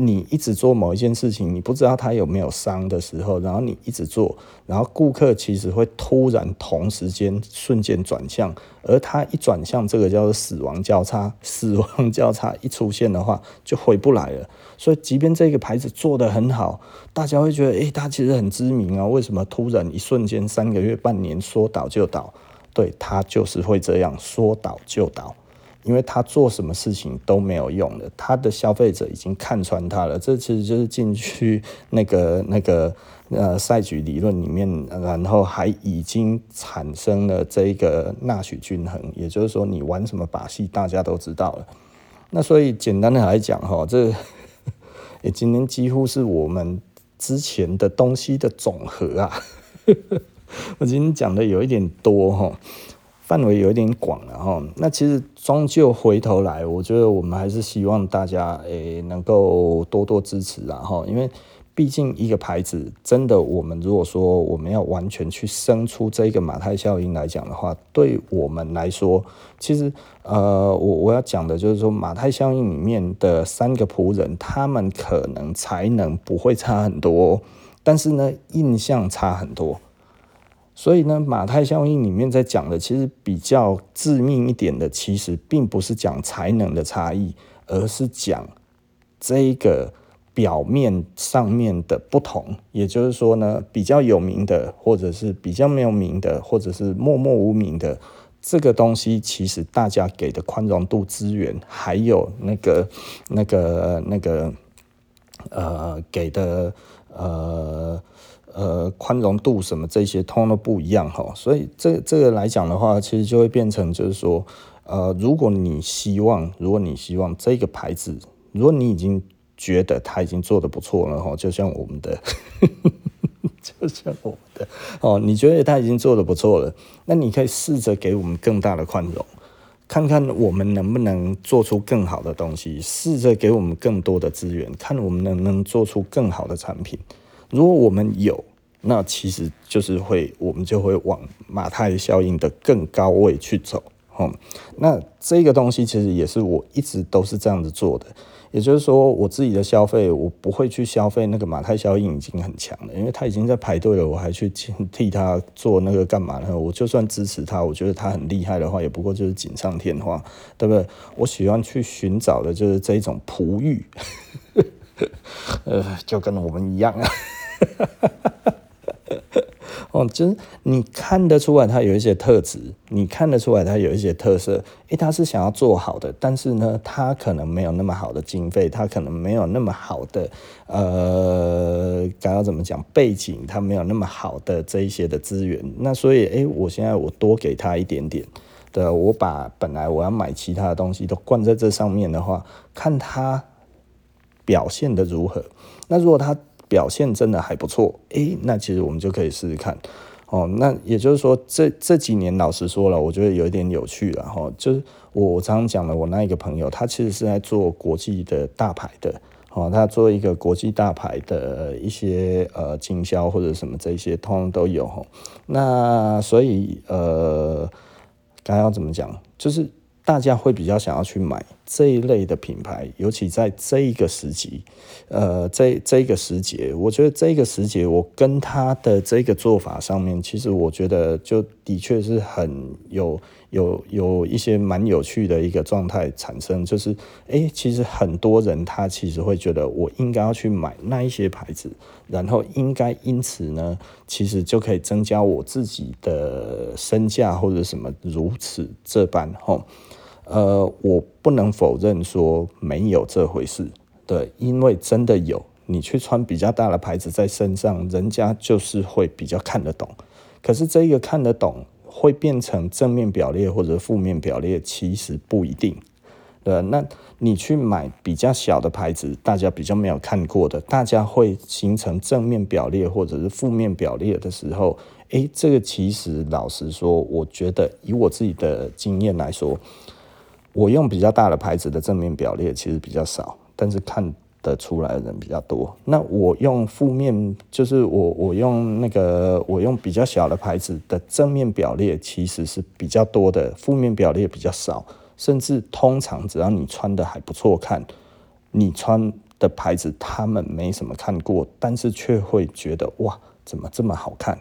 [0.00, 14.48] 你一直做某一件事情，你不知道它有没有伤的时候，然后你一直做，然后顾客其实会突然同时间瞬间转向，而他一转向，这个叫做死亡交叉， 死亡交叉一出现的话，就回不来了。
[14.76, 16.80] 所以，即便这个牌子做得很好，
[17.12, 22.32] 大家会觉得，诶，他其实很知名啊，为什么突然一瞬间三个月、半年说倒就倒？
[22.72, 25.34] 对，他就是会这样，说倒就倒。
[25.88, 30.18] 因为他做什么事情都没有用的，他的消费者已经看穿他了。
[30.18, 32.94] 这其实就是进去那个那个
[33.30, 41.66] 呃赛局理论里面，然后还已经产生了这一个纳许均衡，也就是说你玩什么把戏，大家都知道了。
[42.28, 44.12] 那所以简单的来讲哈，这
[45.22, 46.82] 也今天几乎是我们
[47.18, 49.32] 之前的东西的总和啊。
[50.76, 52.60] 我今天讲的有一点多哈。
[53.28, 61.28] 范围有一点广了哈，那其实终究回头来，我觉得我们还是希望大家诶、能够多多支持啊哈，因为
[61.74, 69.22] 毕竟一个牌子真的，我们如果说我们要完全去生出这个马太效应来讲的话，对我们来说，
[69.58, 77.42] 其实呃，我我要讲的就是说，马太效应里面的三个仆人，他们可能才能不会差很多，
[77.82, 79.78] 但是呢，印象差很多。
[80.80, 87.34] 所以呢，马太效应里面在讲的，其实比较致命一点的，其实并不是讲才能的差异，
[87.66, 88.48] 而是讲
[89.18, 89.92] 这个
[90.32, 92.54] 表面上面的不同。
[92.70, 97.98] 也就是说呢，比较有名的，或者是比较没有名的，或者是默默无名的
[98.40, 102.88] 这个东西，其实大家给的宽容度、资源，还有那个、
[103.26, 104.54] 那个、那个。
[105.50, 106.74] 呃给的
[107.14, 108.02] 呃
[108.54, 114.44] 呃宽容度什么这些通通都不一样哈，所以这这个来讲的话，其实就会变成就是说，
[114.84, 118.18] 呃，如果你希望，如果你希望这个牌子，
[118.52, 119.22] 如果你已经
[119.56, 122.18] 觉得他已经做得不错了哈，就像我们的。
[123.60, 124.66] 就像我们的
[125.00, 129.24] 哦，你觉得他已经做得不错了，那你可以试着给我们更大的宽容，
[129.86, 136.98] 看看我们能不能做出更好的东西，试着给我们更多的资源，看我们能不能做出更好的产品。
[137.50, 138.42] 如果我们有，
[138.80, 143.82] 那其实就是会，我们就会往马太效应的更高位去走。
[144.16, 144.32] 哦，
[144.76, 148.06] 那这个东西其实也是我一直都是这样子做的。
[148.50, 156.58] 也就是说，我自己的消费，我不会去消费那个马太效应已经很强了，因为他已经在排队了，我还去替他做那个干嘛呢？
[156.58, 160.16] 我就算支持他，我觉得他很厉害的话，也不过就是锦上添花，
[160.56, 160.86] 对不对？
[161.14, 163.84] 我喜欢去寻找的就是这种璞玉，
[165.64, 167.08] 呃，就跟我们一样啊。
[169.90, 172.58] 哦，就是你看得出来他有一些特质，
[172.88, 180.30] 你看得出来他有一些特色，诶，他是想要做好的，但是呢，他可能没有那么好的经费，他可能没有那么好的
[180.66, 188.22] 呃，该要怎么讲背景，他没有那么好的这一些的资源，那所以，诶，我现在我多给他一点点，
[188.70, 193.42] 对，我把本来我要买其他的东西都灌在这上面的话，看他
[194.48, 195.44] 表现的如何，
[195.88, 196.34] 那如果他。
[196.70, 199.74] 表现真的还不错，诶，那其实我们就可以试试看，
[200.26, 204.82] 哦，那也就是说，这这几年老实说了，我觉得有一点有趣了哈，就是
[205.14, 209.18] 我我常常讲的，我那一个朋友，他其实是在做国际的大牌的，
[209.54, 215.02] 哦，他做一个国际大牌的一些呃经销或者什么这些，通通都有哈，
[215.46, 217.60] 那所以呃，
[218.44, 219.70] 刚刚要怎么讲，就是。
[220.04, 224.62] 大家会比较想要去买这一类的品牌，尤其在这一个时期，
[225.08, 233.20] 呃，这这个时节，我觉得这个时节，我跟他的这个做法上面，其实我觉得就的确是很有。
[233.50, 236.94] 有有一些蛮有趣的一个状态产生，就是，
[237.28, 241.70] 诶，其实很多人他其实会觉得我应该要去买那一些牌子，
[242.06, 249.64] 然后应该因此呢，其实就可以增加我自己的身价或者什么如此这般吼。
[250.28, 253.68] 呃，我不能否认说没有这回事，
[254.06, 259.88] 对，因为真的有，你去穿比较大的牌子在身上，人家就是会比较看得懂。
[260.40, 261.64] 可是这个看得懂。
[261.90, 265.76] 会变成正面表列或者负面表列，其实不一定。
[266.44, 266.84] 对，那
[267.18, 279.58] 你去买比较小的牌子，大家比较没有看过的，大家会形成正面表列或者是负面表列的时候，诶，这个其实老实说，我觉得以我自己的经验来说，
[280.52, 284.14] 我用比较大的牌子的正面表列其实比较少，但是看。
[284.40, 297.84] 得出来的人比较多，那我用负面，就是我我用那个我用比较小的牌子的正面表列其实是比较多的，负面表列比较少，甚至通常只要你穿的还不错看，
[298.52, 304.38] 你穿的牌子他们没什么看过，但是却会觉得哇，怎么这么好看？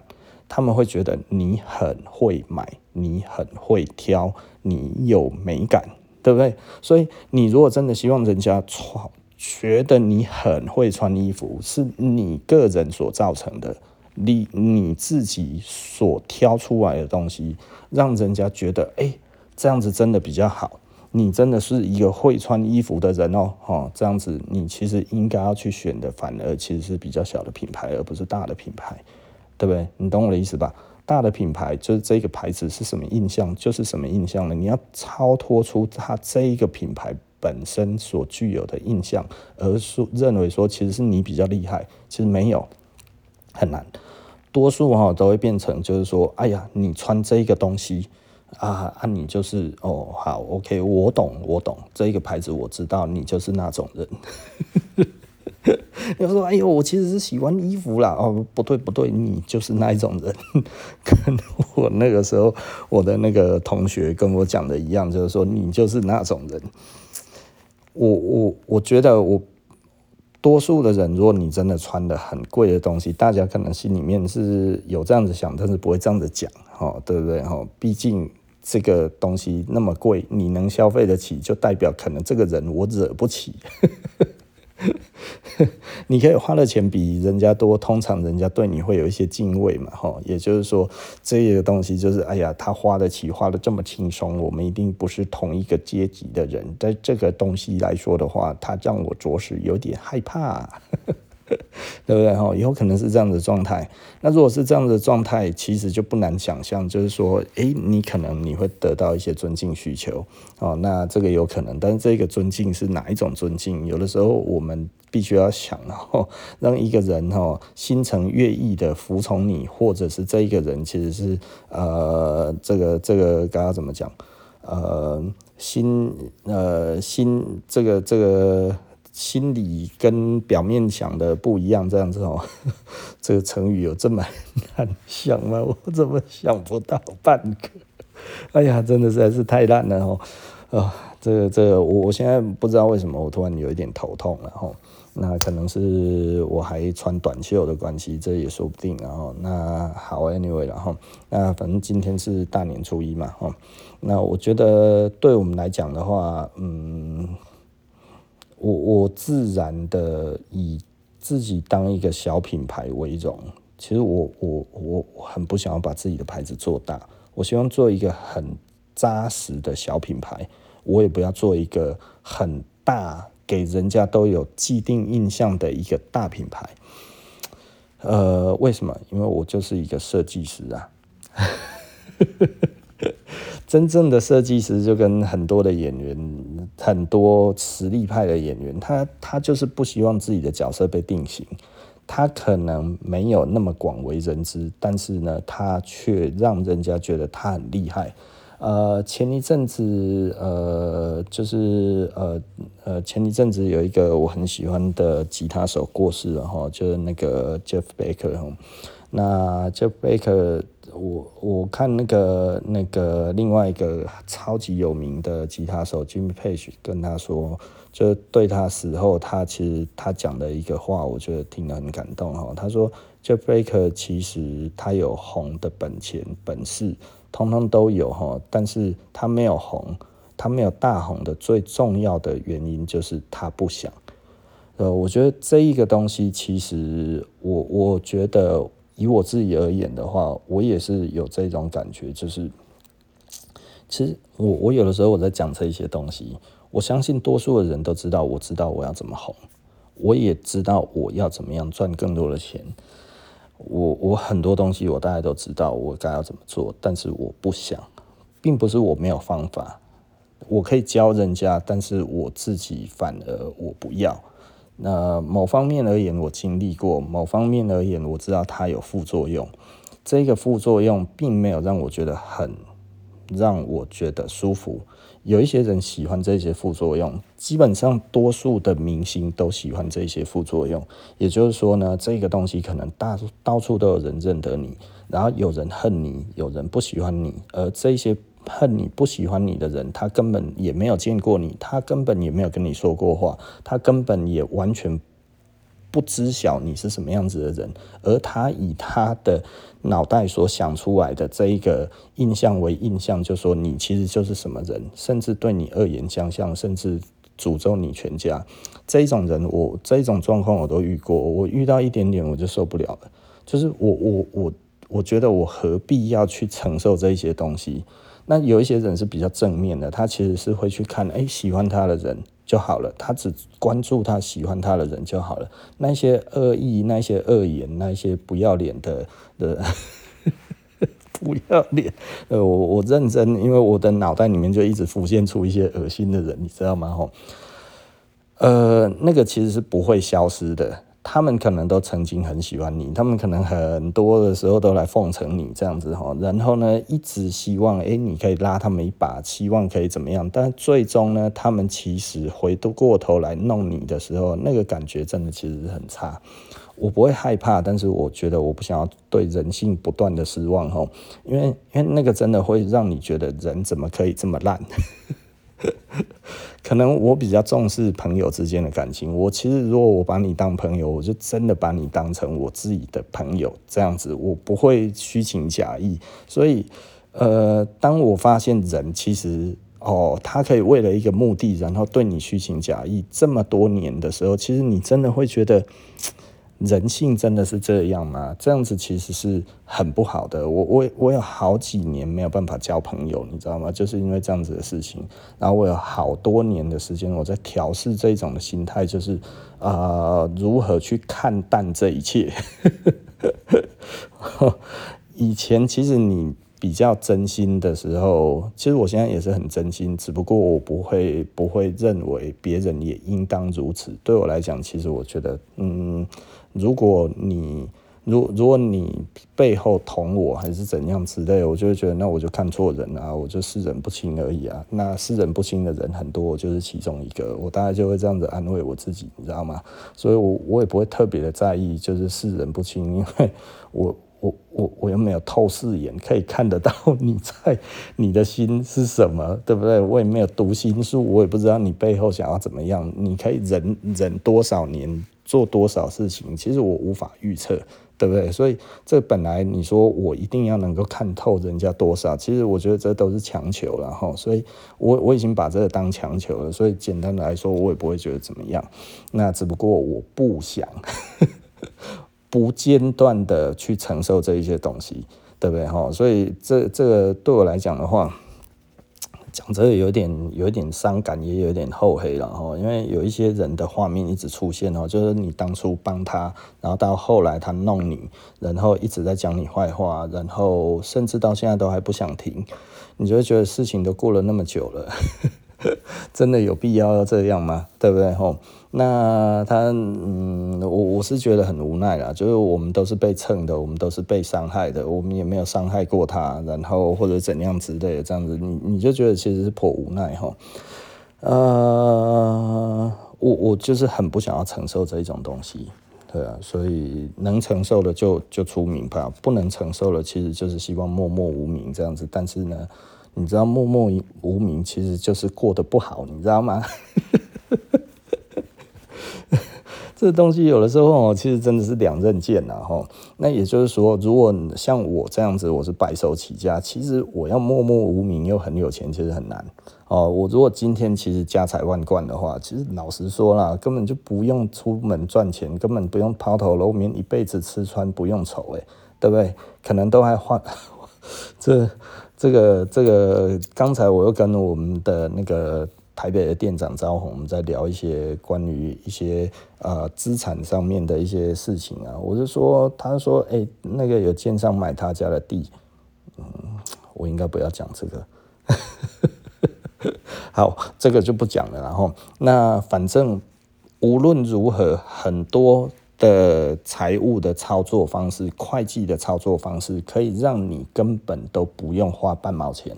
[0.48, 5.84] 他们会觉得你很会买，你很会挑，你有美感，
[6.28, 6.54] 对不对？
[6.82, 9.10] 所以你如果真的希望人家穿。
[9.38, 13.78] 觉得你很会穿衣服，是你个人所造成的，
[14.16, 17.56] 你你自己所挑出来的东西，
[17.92, 19.14] 让人家觉得，哎，
[19.56, 20.80] 这样子真的比较好。
[21.12, 28.98] 你真的是一个会穿衣服的人哦，哦，这样子你其实应该要去选的，反而其实是比较小的品牌，而不是大的品牌，
[29.56, 29.88] 对不对？
[29.98, 30.74] 你懂我的意思吧？
[31.08, 34.54] 大的品牌就是这个牌子是什么印象，就是什么印象了。
[34.54, 37.16] 你要超脱出它这一个品牌。
[37.40, 39.24] 本身所具有的印象，
[39.58, 42.68] 而说认为说其实是你比较厉害，其实没有
[43.54, 43.86] 很难，
[44.52, 48.08] 多数哈都会变成就是说，哎呀，你穿这个东西
[48.58, 55.08] 啊啊，你就是哦好，OK，我懂我懂这个牌子，我知道你就是那种人。
[56.18, 60.34] 你说，哎呦，我其实是喜欢衣服啦，哦不对不对，你就是那一种人，
[61.04, 61.38] 跟
[61.76, 62.54] 我那个时候
[62.90, 66.62] 我的那个同学跟我讲的一样，就是说你就是那种人。
[67.94, 69.42] 我我我觉得我
[70.40, 76.50] 多数的人，如果你真的穿的很贵的东西，大家可能心里面是有这样子想，但是不会这样子讲，
[76.80, 77.40] 哦，对不对？
[77.42, 78.30] 哦，毕竟
[78.62, 83.56] 这个东西那么贵，你能消费得起，就代表可能这个人我惹不起。
[86.08, 90.16] 你可以花的钱比人家多，通常人家对你会有一些敬畏嘛，哈。
[90.24, 90.90] 也就是说，
[91.24, 96.66] 这个东西就是，哎呀，他花得起，花得这么轻松，我们一定不是同一个阶级的人。
[96.80, 100.82] 在这个东西来说的话，他让我着实有点害怕。
[102.06, 102.34] 对不对？
[102.36, 103.90] 哈，以后可能是这样的状态。
[104.22, 110.26] 那如果是这样的状态，其实就不难想象，就是说，诶，你可能你会得到一些尊敬需求，
[110.60, 111.80] 哦，那这个有可能。
[111.80, 113.86] 但是这个尊敬是哪一种尊敬？
[113.86, 115.80] 有的时候我们必须要想，
[116.12, 116.28] 哦，
[116.60, 121.40] 让一个人哦心诚悦意的服从你，或者是这一个人其实是
[121.70, 124.12] 呃，这个这个刚刚怎么讲？
[124.62, 125.24] 呃，
[125.58, 128.76] 心呃心这个这个。
[129.18, 132.40] 心里跟表面想的不一样，这样子哦，
[133.20, 134.24] 这个成语有这么
[134.76, 135.60] 难想吗？
[135.66, 137.70] 我怎么想不到半个？
[138.52, 140.20] 哎呀，真的实在是太烂了哦！
[140.70, 144.70] 啊，这个这个，我我现在不知道为什么我突然有一点头痛了哈。
[145.16, 148.96] 那可能是我还穿短袖的关系，这也说不定。
[148.98, 150.96] 然后那好，anyway，然后
[151.28, 153.52] 那反正今天是大年初一嘛，哈。
[154.00, 157.28] 那我觉得对我们来讲的话，嗯。
[158.58, 160.80] 我我自然的以
[161.20, 163.40] 自己当一个小品牌为荣。
[163.78, 168.44] 其实我我我很不想要把自己的牌子做大，我希望做一个很
[168.96, 170.50] 扎实的小品牌。
[170.84, 176.68] 我也不要做一个很大给人家都有既定印象的一个大品牌。
[178.00, 178.98] 呃，为什么？
[179.12, 180.90] 因为我就是一个设计师啊。
[183.68, 186.18] 真正的设计师就跟很多的演员，
[186.80, 191.46] 很多实力派的演员，他他就是不希望自己的角色被定型。
[192.08, 198.16] 他可能没有那么广为人知，但是呢，他却让人家觉得他很厉害。
[198.60, 202.42] 呃，前一阵子，呃，就是呃
[202.86, 208.40] 呃，前一阵子有一个我很喜欢的吉他手过世了哈，就是那个 Jeff Becker。
[209.10, 210.64] 那 Jeff Becker。
[210.94, 217.60] 我我看那个那个另外一个超级有名的吉他手 Jimmy Page 跟他说，
[217.92, 222.54] 就对他死后，他其实他讲的一个话，我觉得听得很感动哈。
[222.56, 222.90] 他说
[223.22, 226.96] ，Jeff Becker 其实他有红的本钱本事，
[227.34, 229.94] 通通都有哈，但是他没有红，
[230.38, 233.92] 他没有大红的最重要的原因就是他不想。
[234.78, 238.68] 呃，我觉得这一个东西，其实我我觉得。
[238.98, 242.50] 以我自己而言的话，我也是有这种感觉，就是，
[243.88, 246.36] 其实我我有的时候我在讲这一些东西，
[246.72, 249.36] 我相信多数的人都知道，我知道我要怎么红，
[249.94, 252.66] 我也知道我要怎么样赚更多的钱，
[253.60, 257.82] 我我很多东西我大概都知道我该要怎么做，但是我不想，
[258.42, 259.80] 并不是我没有方法，
[260.50, 264.20] 我可以教人家，但是我自己反而我不要。
[264.80, 269.48] 那某方面而言，我经历过；某方面而言，我知道它有副作用。
[270.06, 272.56] 这个副作用并没有让我觉得很
[273.34, 274.80] 让我觉得舒服。
[275.24, 280.82] 有一些人喜欢这些副作用，基本上多数的明星都喜欢这些副作用。
[281.18, 288.16] 也就是说呢，这个东西可能大到处都有人认得你，然后有人恨你，有人不喜欢你，而这些。
[288.50, 295.00] 恨你不喜欢你的人，他根本也没有见过你，他根本也没有跟你说过话，他根本也完全
[295.92, 299.44] 不知晓你是什么样子的人，而他以他的
[299.82, 307.00] 脑袋所想出来的这一个印象为印象，就说你其实就是什么人，甚至对你恶言相向，甚至
[307.38, 308.46] 诅咒你全家。
[308.86, 313.12] 这一种人我，这一种状况我都遇过，我遇到一点点我就受不了了，
[313.46, 314.54] 就是我我我
[314.90, 317.84] 我觉得我何必要去承受这一些东西？
[318.30, 325.50] 那有一些人是比较正面的，他其实是会去看，哎，喜欢他的人就好了，他只关注他喜欢他的人就好了。
[325.78, 329.08] 那些恶意、那些恶言、那些不要脸的
[329.40, 329.64] 的，
[331.14, 331.94] 不要脸。
[332.28, 336.90] 呃，我我认真，因为我的脑袋里面就一直浮现出一些恶心的人，你知道吗？
[336.90, 337.10] 吼，
[338.40, 340.84] 呃，那个其实是不会消失的。
[341.10, 356.22] 他们可能都曾经很喜欢你，他们可能很多的时候都来奉承你这样子哈，然后呢，一直希望诶你可以拉他们一把，希望可以怎么样，但最终呢，他们其实回过头来弄你的时候，那个感觉真的其实是很差。
[356.76, 360.86] 我不会害怕，但是我觉得我不想要对人性不断的失望哈，
[361.24, 364.60] 因为因为那个真的会让你觉得人怎么可以这么烂。
[366.64, 369.16] 可能我比较重视朋友之间的感情。
[369.16, 376.00] 我其实如果我把你当朋友，我就真的把你当成我自己的朋友这样子，我不会虚情假意。
[376.28, 376.66] 所以，
[377.14, 385.66] 呃，当我发现人其实哦，他可以为了一个目的，然后对你虚情假意这么多年的时候，其实你真的会觉得。
[386.60, 388.36] 人性真的是这样吗？
[388.40, 390.50] 这样子其实是很不好的。
[390.50, 393.72] 我我我有好几年没有办法交朋友，你知道吗？
[393.72, 395.06] 就是因为这样子的事情。
[395.38, 399.20] 然后我有好多年的时间，我在调试这种的心态，就是
[399.60, 402.32] 啊、如何去看淡这一切。
[405.16, 406.36] 以前其实你。
[406.60, 413.96] 比较真心的时候，其实我现在也是很真心，只不过我不会不会认为别人也应当如此。
[414.04, 416.04] 对我来讲，其实我觉得，嗯，
[416.58, 417.68] 如果你
[418.04, 419.04] 如如果你
[419.36, 424.66] 背后捅我还是怎样之类，我就会觉得那我就看错人啊，我就是人不清而已啊。
[424.70, 429.62] 那是人不清的人很多，我就是其中一个，我大概就会这样子安慰我自己，你知道吗？
[429.94, 433.32] 所以我我也不会特别的在意，就是是人不清，因为
[433.72, 433.96] 我。
[434.20, 437.56] 我我我又没有透视眼，可以看得到你在
[437.96, 439.80] 你的心是什么，对不对？
[439.80, 442.92] 我也没有读心术，我也不知道你背后想要怎么样。
[442.98, 447.60] 你可以忍忍多少年，做多少事情，其实我无法预测，
[447.98, 448.32] 对不对？
[448.32, 454.12] 所以这本来你说我一定要能够看透人家多少，其实我觉得这都是强求了哈。
[454.16, 454.44] 所以
[454.78, 458.64] 我我已经把这个当强求了，所以简单的来说，我也不会觉得怎么样。
[459.12, 460.68] 那只不过我不想。
[462.30, 465.06] 不间断的去承受这一些东西，
[465.40, 465.90] 对不对哈？
[465.92, 468.14] 所以这这个对我来讲的话，
[469.38, 472.58] 讲这个有点有点伤感，也有点厚黑了哈。
[472.58, 478.10] 因为有一些人的画面一直出现哦，就是你当初帮他，然后到后来他弄你，
[478.40, 482.44] 然后一直在讲你坏话，然后甚至到现在都还不想停，
[482.98, 484.92] 你就会觉得事情都过了那么久了。
[486.14, 487.68] 真的有必要要这样吗？
[487.80, 488.14] 对不对？
[488.14, 488.38] 吼，
[488.72, 500.36] 那他，嗯，我我是觉得很无奈啦，就是我们都是被蹭的，我们都是被伤害的，我们也没有伤害过他，然后或者怎样之类的，这样子，你你就觉得其实是颇无奈吼。
[501.22, 505.70] 呃，我我就是很不想要承受这一种东西，
[506.14, 512.68] 对啊，所以能承受的就就出名吧，不能承受的其实就是希望默默无名这样子，但是呢。
[513.18, 513.92] 你知道默默
[514.22, 516.64] 无名其实就是过得不好，你知道吗？
[519.96, 522.88] 这东西有的时候其实真的是两刃剑呐，哈。
[523.18, 529.44] 那也就是说，如果像我这样子，我是白手起家，其实我要默默无名又很有钱，其实很难
[529.88, 530.08] 哦。
[530.08, 538.62] 我如果今天其实家财万贯的话，其实老实说啦，根本就不用出门赚钱，根本不用抛头露面，一辈子吃穿不用愁，哎，
[539.00, 539.34] 对不对？
[539.64, 540.40] 可能都还换
[541.40, 541.68] 这。
[542.18, 551.96] 这个这个，刚才我又跟我们的那个台北的店长招红，我们在聊一些关于一些呃资产上面的一些事情啊。
[552.02, 555.48] 我就说，他说，哎、那个有建商买他家的地，
[556.18, 556.26] 嗯，
[556.96, 558.04] 我应该不要讲这个。
[560.34, 561.62] 好，这个就不讲了。
[561.62, 563.22] 然后，那反正
[563.80, 565.70] 无论如何，很多。
[565.98, 572.78] 的财务的操作方式，会计的操作方式，可以让你根本都不用花半毛钱，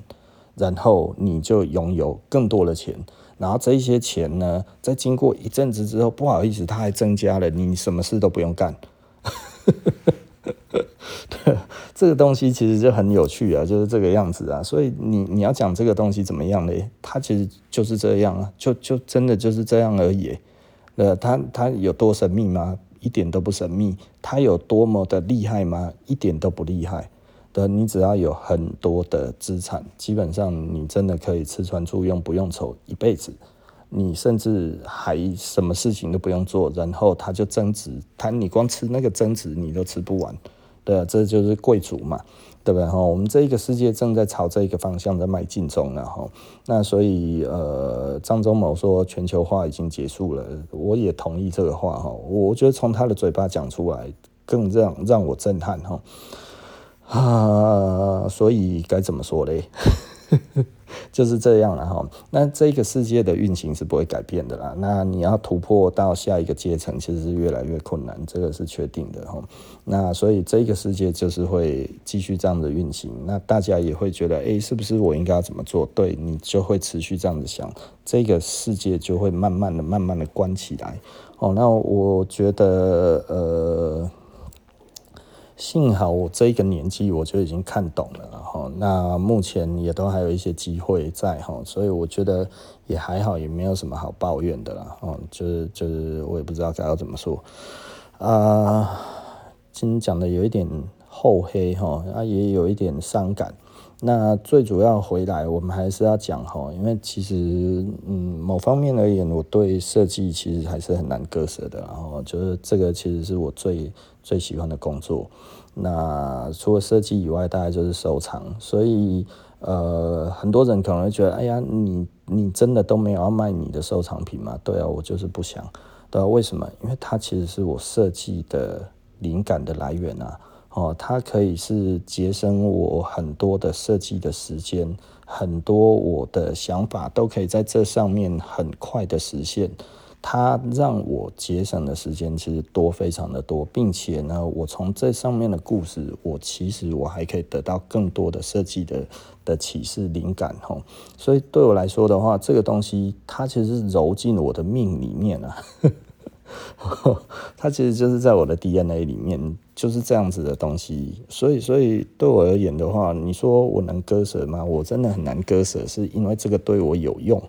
[0.56, 2.96] 然后你就拥有更多的钱。
[3.38, 8.76] 然后这一些钱呢，在经过一阵子之后，不好意思，它还增加了，你什么事都不用干。
[11.94, 14.64] 这个东西其实就很有趣啊，就是这个样子啊。
[14.64, 16.74] 所以你你要讲这个东西怎么样呢？
[17.02, 20.38] 它其实就是这样啊，就就真的就是这样而已。
[20.96, 22.78] 呃，它它有多神秘吗？
[23.00, 25.92] 一点都不神秘，他有多么的厉害吗？
[26.06, 27.10] 一点都不厉害
[27.54, 27.68] 的。
[27.68, 33.34] 你只要有很多的资产，基本上你真的可以吃穿住用不用愁一辈子。
[33.92, 40.38] 你甚至还什么事情都不用做，然后他就增值，他你光吃那个增值你都吃不完。
[40.84, 42.20] 对，这就是贵族嘛。
[42.64, 42.98] 对不对哈？
[43.00, 46.30] 我们这一个世界正在朝这一个方向在迈进中，然后
[46.66, 52.10] 那所以呃，张忠谋说全球化已经结束了，我也同意这个话哈。
[52.10, 54.12] 我觉得从他的嘴巴讲出来，
[54.46, 56.00] 更让让我震撼哈
[57.08, 58.28] 啊！
[58.30, 59.64] 所以该怎么说嘞？
[61.12, 64.76] 就是这样了哈，那这个世界的运行是不会改变的啦。
[64.78, 69.42] 那你要突破到下一个阶层，其实是越来越困难，这个是确定的哈。
[69.84, 73.12] 那所以这个世界就是会继续这样的运行。
[73.26, 75.86] 那大家也会觉得，诶，是不是我应该要怎么做？
[75.96, 77.72] 对，你就会持续这样子想，
[78.06, 81.00] 这个世界就会慢慢的、慢慢的关起来。
[81.40, 84.12] 哦，那我觉得，呃。
[85.60, 92.48] 幸好我这个年纪我就已经看懂了，然后那目前也都还有一些机会在哈，所以我觉得
[92.88, 94.98] 也还好，也没有什么好抱怨的啦。
[95.02, 97.44] 哦，就是就是我也不知道该要怎么说
[98.20, 99.02] 啊。
[99.74, 100.66] 今天讲的有一点
[101.10, 103.54] 厚黑哈，也有一点伤感。
[104.02, 107.36] 那最主要回来，我们还是要讲哈，因为其实，
[108.08, 111.82] 嗯，某方面而言，我对设计其实还是很难割舍的。
[111.82, 113.92] 然后就是这个其实是我最
[114.30, 115.28] 最喜欢的工作。
[115.74, 118.44] 那除了设计以外，大概就是收藏。
[118.60, 119.26] 所以，
[119.60, 124.56] 呃，很多人可能会觉得，哎呀，你你真的都没有要卖你的收藏品吗？
[124.64, 125.68] 对啊，我就是不想。
[126.12, 126.70] 对啊，为什么？
[126.84, 130.40] 因为它其实是我设计的灵感的来源啊。
[130.76, 139.72] 哦，它可以是节省我很多的设计的时间，很多我的想法都可以在这上面很快的实现。
[140.22, 149.06] 它让我节省的时间其实多，非常的多，并且呢，我从这上面的故事，我其实我还可以得到更多的设计的
[149.46, 150.56] 的启示灵感。
[150.62, 150.82] 吼，
[151.18, 155.56] 所以对我来说的话，这个东西它其实是揉进了我的命里面啊。
[157.56, 161.22] 它其实就是在我的 DNA 里面，就是这样子的东西。
[161.30, 164.66] 所以，所以对我而言的话，你说我能割舍吗？
[164.66, 167.40] 我真的很难割舍，是因为这个对我有用，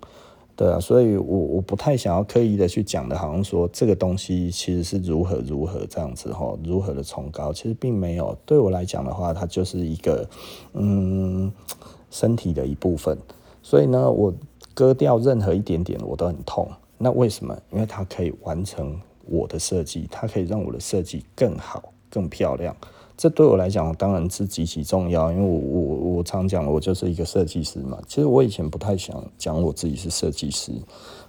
[0.60, 0.78] 对啊。
[0.78, 8.36] 所以我我不太想要刻意的去讲的，好像说这个东西其实是如何如何这样子哈，如何的崇高，其实并没有。
[8.44, 10.28] 对我来讲的话，它就是一个
[10.74, 11.50] 嗯
[12.10, 13.16] 身体的一部分。
[13.62, 14.32] 所以呢，我
[14.74, 16.68] 割掉任何一点点，我都很痛。
[16.98, 17.58] 那为什么？
[17.72, 22.76] 因为它可以完成我的设计，它可以让我的设计更好、更漂亮。
[23.20, 25.30] 这对我来讲，当然是极其重要。
[25.30, 27.98] 因为我我我常讲，我就是一个设计师嘛。
[28.08, 30.72] 其实我以前不太想讲我自己是设计师，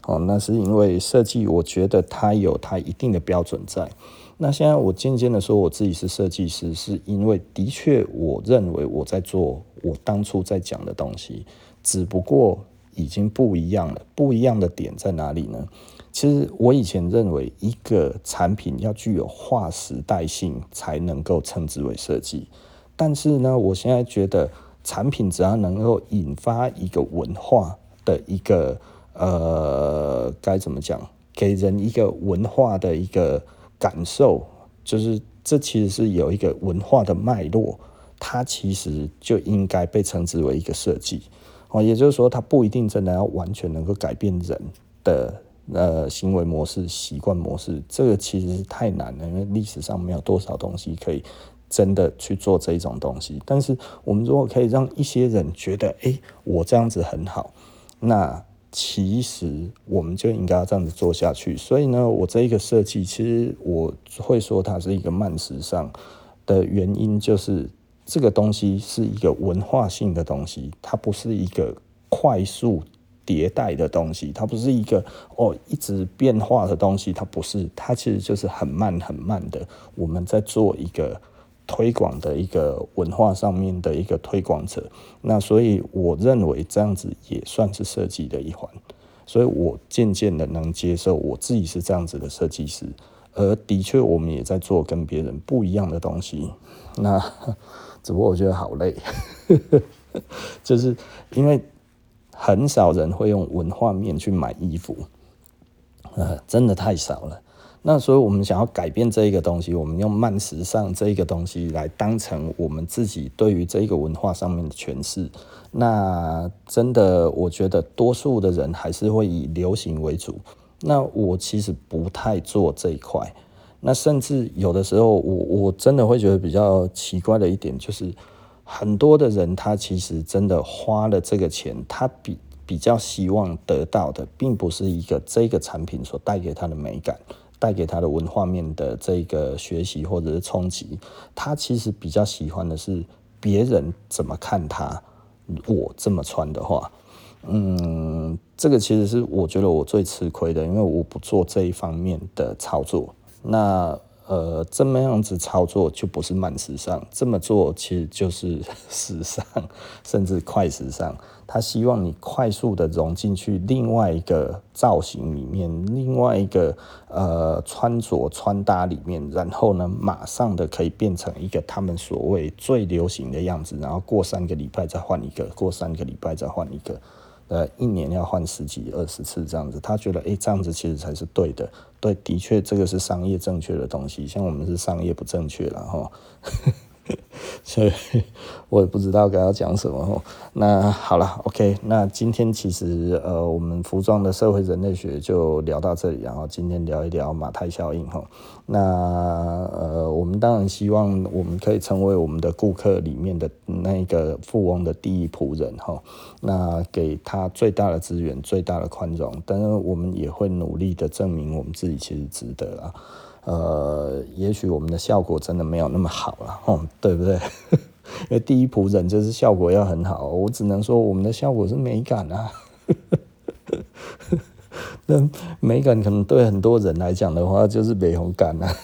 [0.07, 3.91] 哦，那是因为设计，我觉得它有它一定的标准在。
[4.37, 11.45] 那现在我渐渐的说我自己是设计师，是因为的确，我认为我在做我当初在讲的东西，
[11.83, 12.57] 只不过。
[12.93, 15.65] 已经不一样了，不一样的点在哪里呢？
[16.11, 22.47] 其实我以前认为一个产品要具有划时代性才能够称之为设计，
[22.95, 24.49] 但是呢，我现在觉得
[24.83, 28.79] 产品只要能够引发一个文化的一个
[29.13, 30.99] 呃，该怎么讲，
[31.33, 33.41] 给人一个文化的一个
[33.79, 34.45] 感受，
[34.83, 37.79] 就是这其实是有一个文化的脉络，
[38.19, 41.21] 它其实就应该被称之为一个设计。
[41.69, 44.61] 哦，也就是说，它不一定真的要完全能够改变人
[45.03, 45.41] 的
[45.73, 51.23] 呃行为模式、习惯模式，这个其实是太难了，因为历史上没有多少东西可以
[51.69, 53.41] 真的去做这种东西。
[53.45, 57.53] 但是，我们如果可以让一些人觉得，哎，我这样子很好，
[57.99, 61.57] 那其实我们就应该要这样子做下去。
[61.57, 65.91] 所以呢，我这一个设计，其实我会说它是一个慢时尚
[66.45, 67.69] 的原因，就是。
[68.03, 71.73] 这个东西是一个文化性的东西，它不是一个
[72.09, 72.81] 快速
[73.25, 75.03] 迭代的东西，它不是一个
[75.35, 79.67] 哦一直变化的东西，它不是，它其实就是很慢很慢的。
[79.95, 81.19] 我们在做一个
[81.67, 84.89] 推广的一个文化上面的一个推广者，
[85.21, 88.69] 那所以我认为这样子也算是设计的一环，
[89.25, 92.85] 所以我渐渐的能接受我自己是这样子的设计师，
[93.33, 96.51] 而的确我们也在做跟别人不一样的东西，
[96.97, 97.23] 那。
[98.03, 98.95] 只不过我觉得好累，
[100.63, 100.97] 就是
[101.35, 101.63] 因为
[102.43, 104.97] 很少人会用文化面去买衣服，
[106.15, 107.39] 呃，真的太少了。
[107.83, 115.29] 那所以我们想要改变这一个东西，我们用慢时尚这一个东西来当成我们自己对于这个文化上面的诠释。
[115.69, 120.39] 那真的，我觉得多数的人还是会以流行为主。
[120.81, 123.31] 那我其实不太做这一块。
[123.81, 128.11] 那甚至有的时候，我我真的会觉得比较奇怪的一点，就是
[128.73, 137.19] 很多的人他其实真的花了这个钱，他比比较希望得到的，并不是一个这个产品所带给他的美感，
[137.59, 140.97] 带给他的文化面的这个学习或者是冲击，
[141.35, 143.03] 他其实比较喜欢的是
[143.41, 145.03] 别人怎么看他，
[145.67, 146.89] 我这么穿的话，
[147.45, 153.13] 嗯，这个其实是我觉得我最吃亏的，因为我不做这一方面的操作。
[153.43, 153.99] 那
[154.31, 159.45] 呃，这么样子操作就不是慢时尚，这么做其实就是 时尚，
[160.05, 161.13] 甚至快时尚。
[161.45, 166.73] 他希望你快速的融进去另外一个造型里面，另外一个
[167.09, 176.97] 呃穿着穿搭里面，然后呢，马上的可以变成一个他们所谓最流行的样子，然后过三个礼拜再换一个，过三个礼拜再换一个。
[177.51, 181.69] 呃，一年要换十几二十次这样子，他觉得，诶，这样子其实才是对的。
[181.99, 184.25] 对，的确，这个是商业正确的东西。
[184.25, 186.11] 像我们是商业不正确了哈。
[187.63, 187.91] 所以
[188.69, 190.21] 我也不知道该要讲什么。
[190.53, 198.23] 那好了，OK，那今天其实呃，我们服装的社会人类学就聊到这里，然后今天聊一聊马太效应哈。
[198.65, 206.01] 那呃，我们当然希望我们可以成为我们的顾客里面的那个富翁的第一仆人哈。
[206.41, 212.93] 那给他最大的资源，最大的宽容，但是我们也会努力的证明我们自己其实值得啊。
[213.45, 217.39] 呃，也许我们的效果真的没有那么好了， 哦，对不对？
[218.29, 222.51] 因为第一仆人就是效果要很好，我只能说我们的效果是美感啊。
[225.05, 225.29] 那
[225.59, 228.75] 美感可能对很多人来讲的话，就是美红感啊。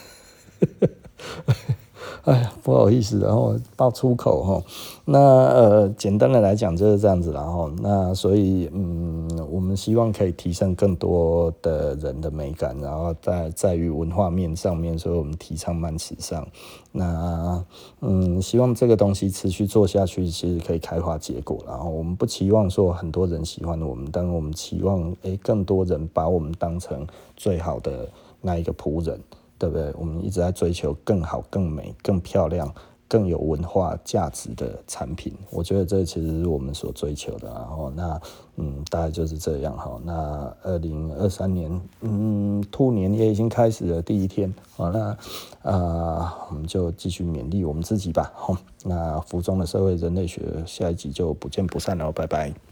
[2.28, 4.62] 哎呀，不好意思，然后爆粗口哈。
[5.06, 16.46] 那呃，简单的来讲就是这样子，然后那所以嗯，我们希望可以提升更多的人的美感，然后在在于文化面上面，所以我们提倡慢时尚。
[16.92, 17.64] 那
[18.02, 21.58] 嗯，希望这个东西持续做下去，其实可以开花结果。
[21.66, 27.08] 然后我们不期望说很多人喜欢我们，但我们期望诶，更多人把我们当成
[27.38, 28.10] 最好的
[28.42, 29.18] 那一个仆人。
[29.58, 29.94] 对不对？
[29.98, 32.74] 我们一直在追求更好、更美、更漂亮、
[33.08, 35.34] 更有文化价值的产品。
[35.50, 37.48] 我觉得这其实是我们所追求的。
[37.50, 38.20] 然后，那
[38.58, 40.00] 嗯，大概就是这样哈。
[40.04, 44.54] 那二零二三年，嗯，兔年也已经开始了第一天。
[44.76, 45.18] 好，那啊、
[45.64, 48.32] 呃，我们就继续勉励我们自己吧。
[48.36, 52.12] 好，那服装的社会人类学，下一集就不见不散了。
[52.12, 52.67] 拜拜。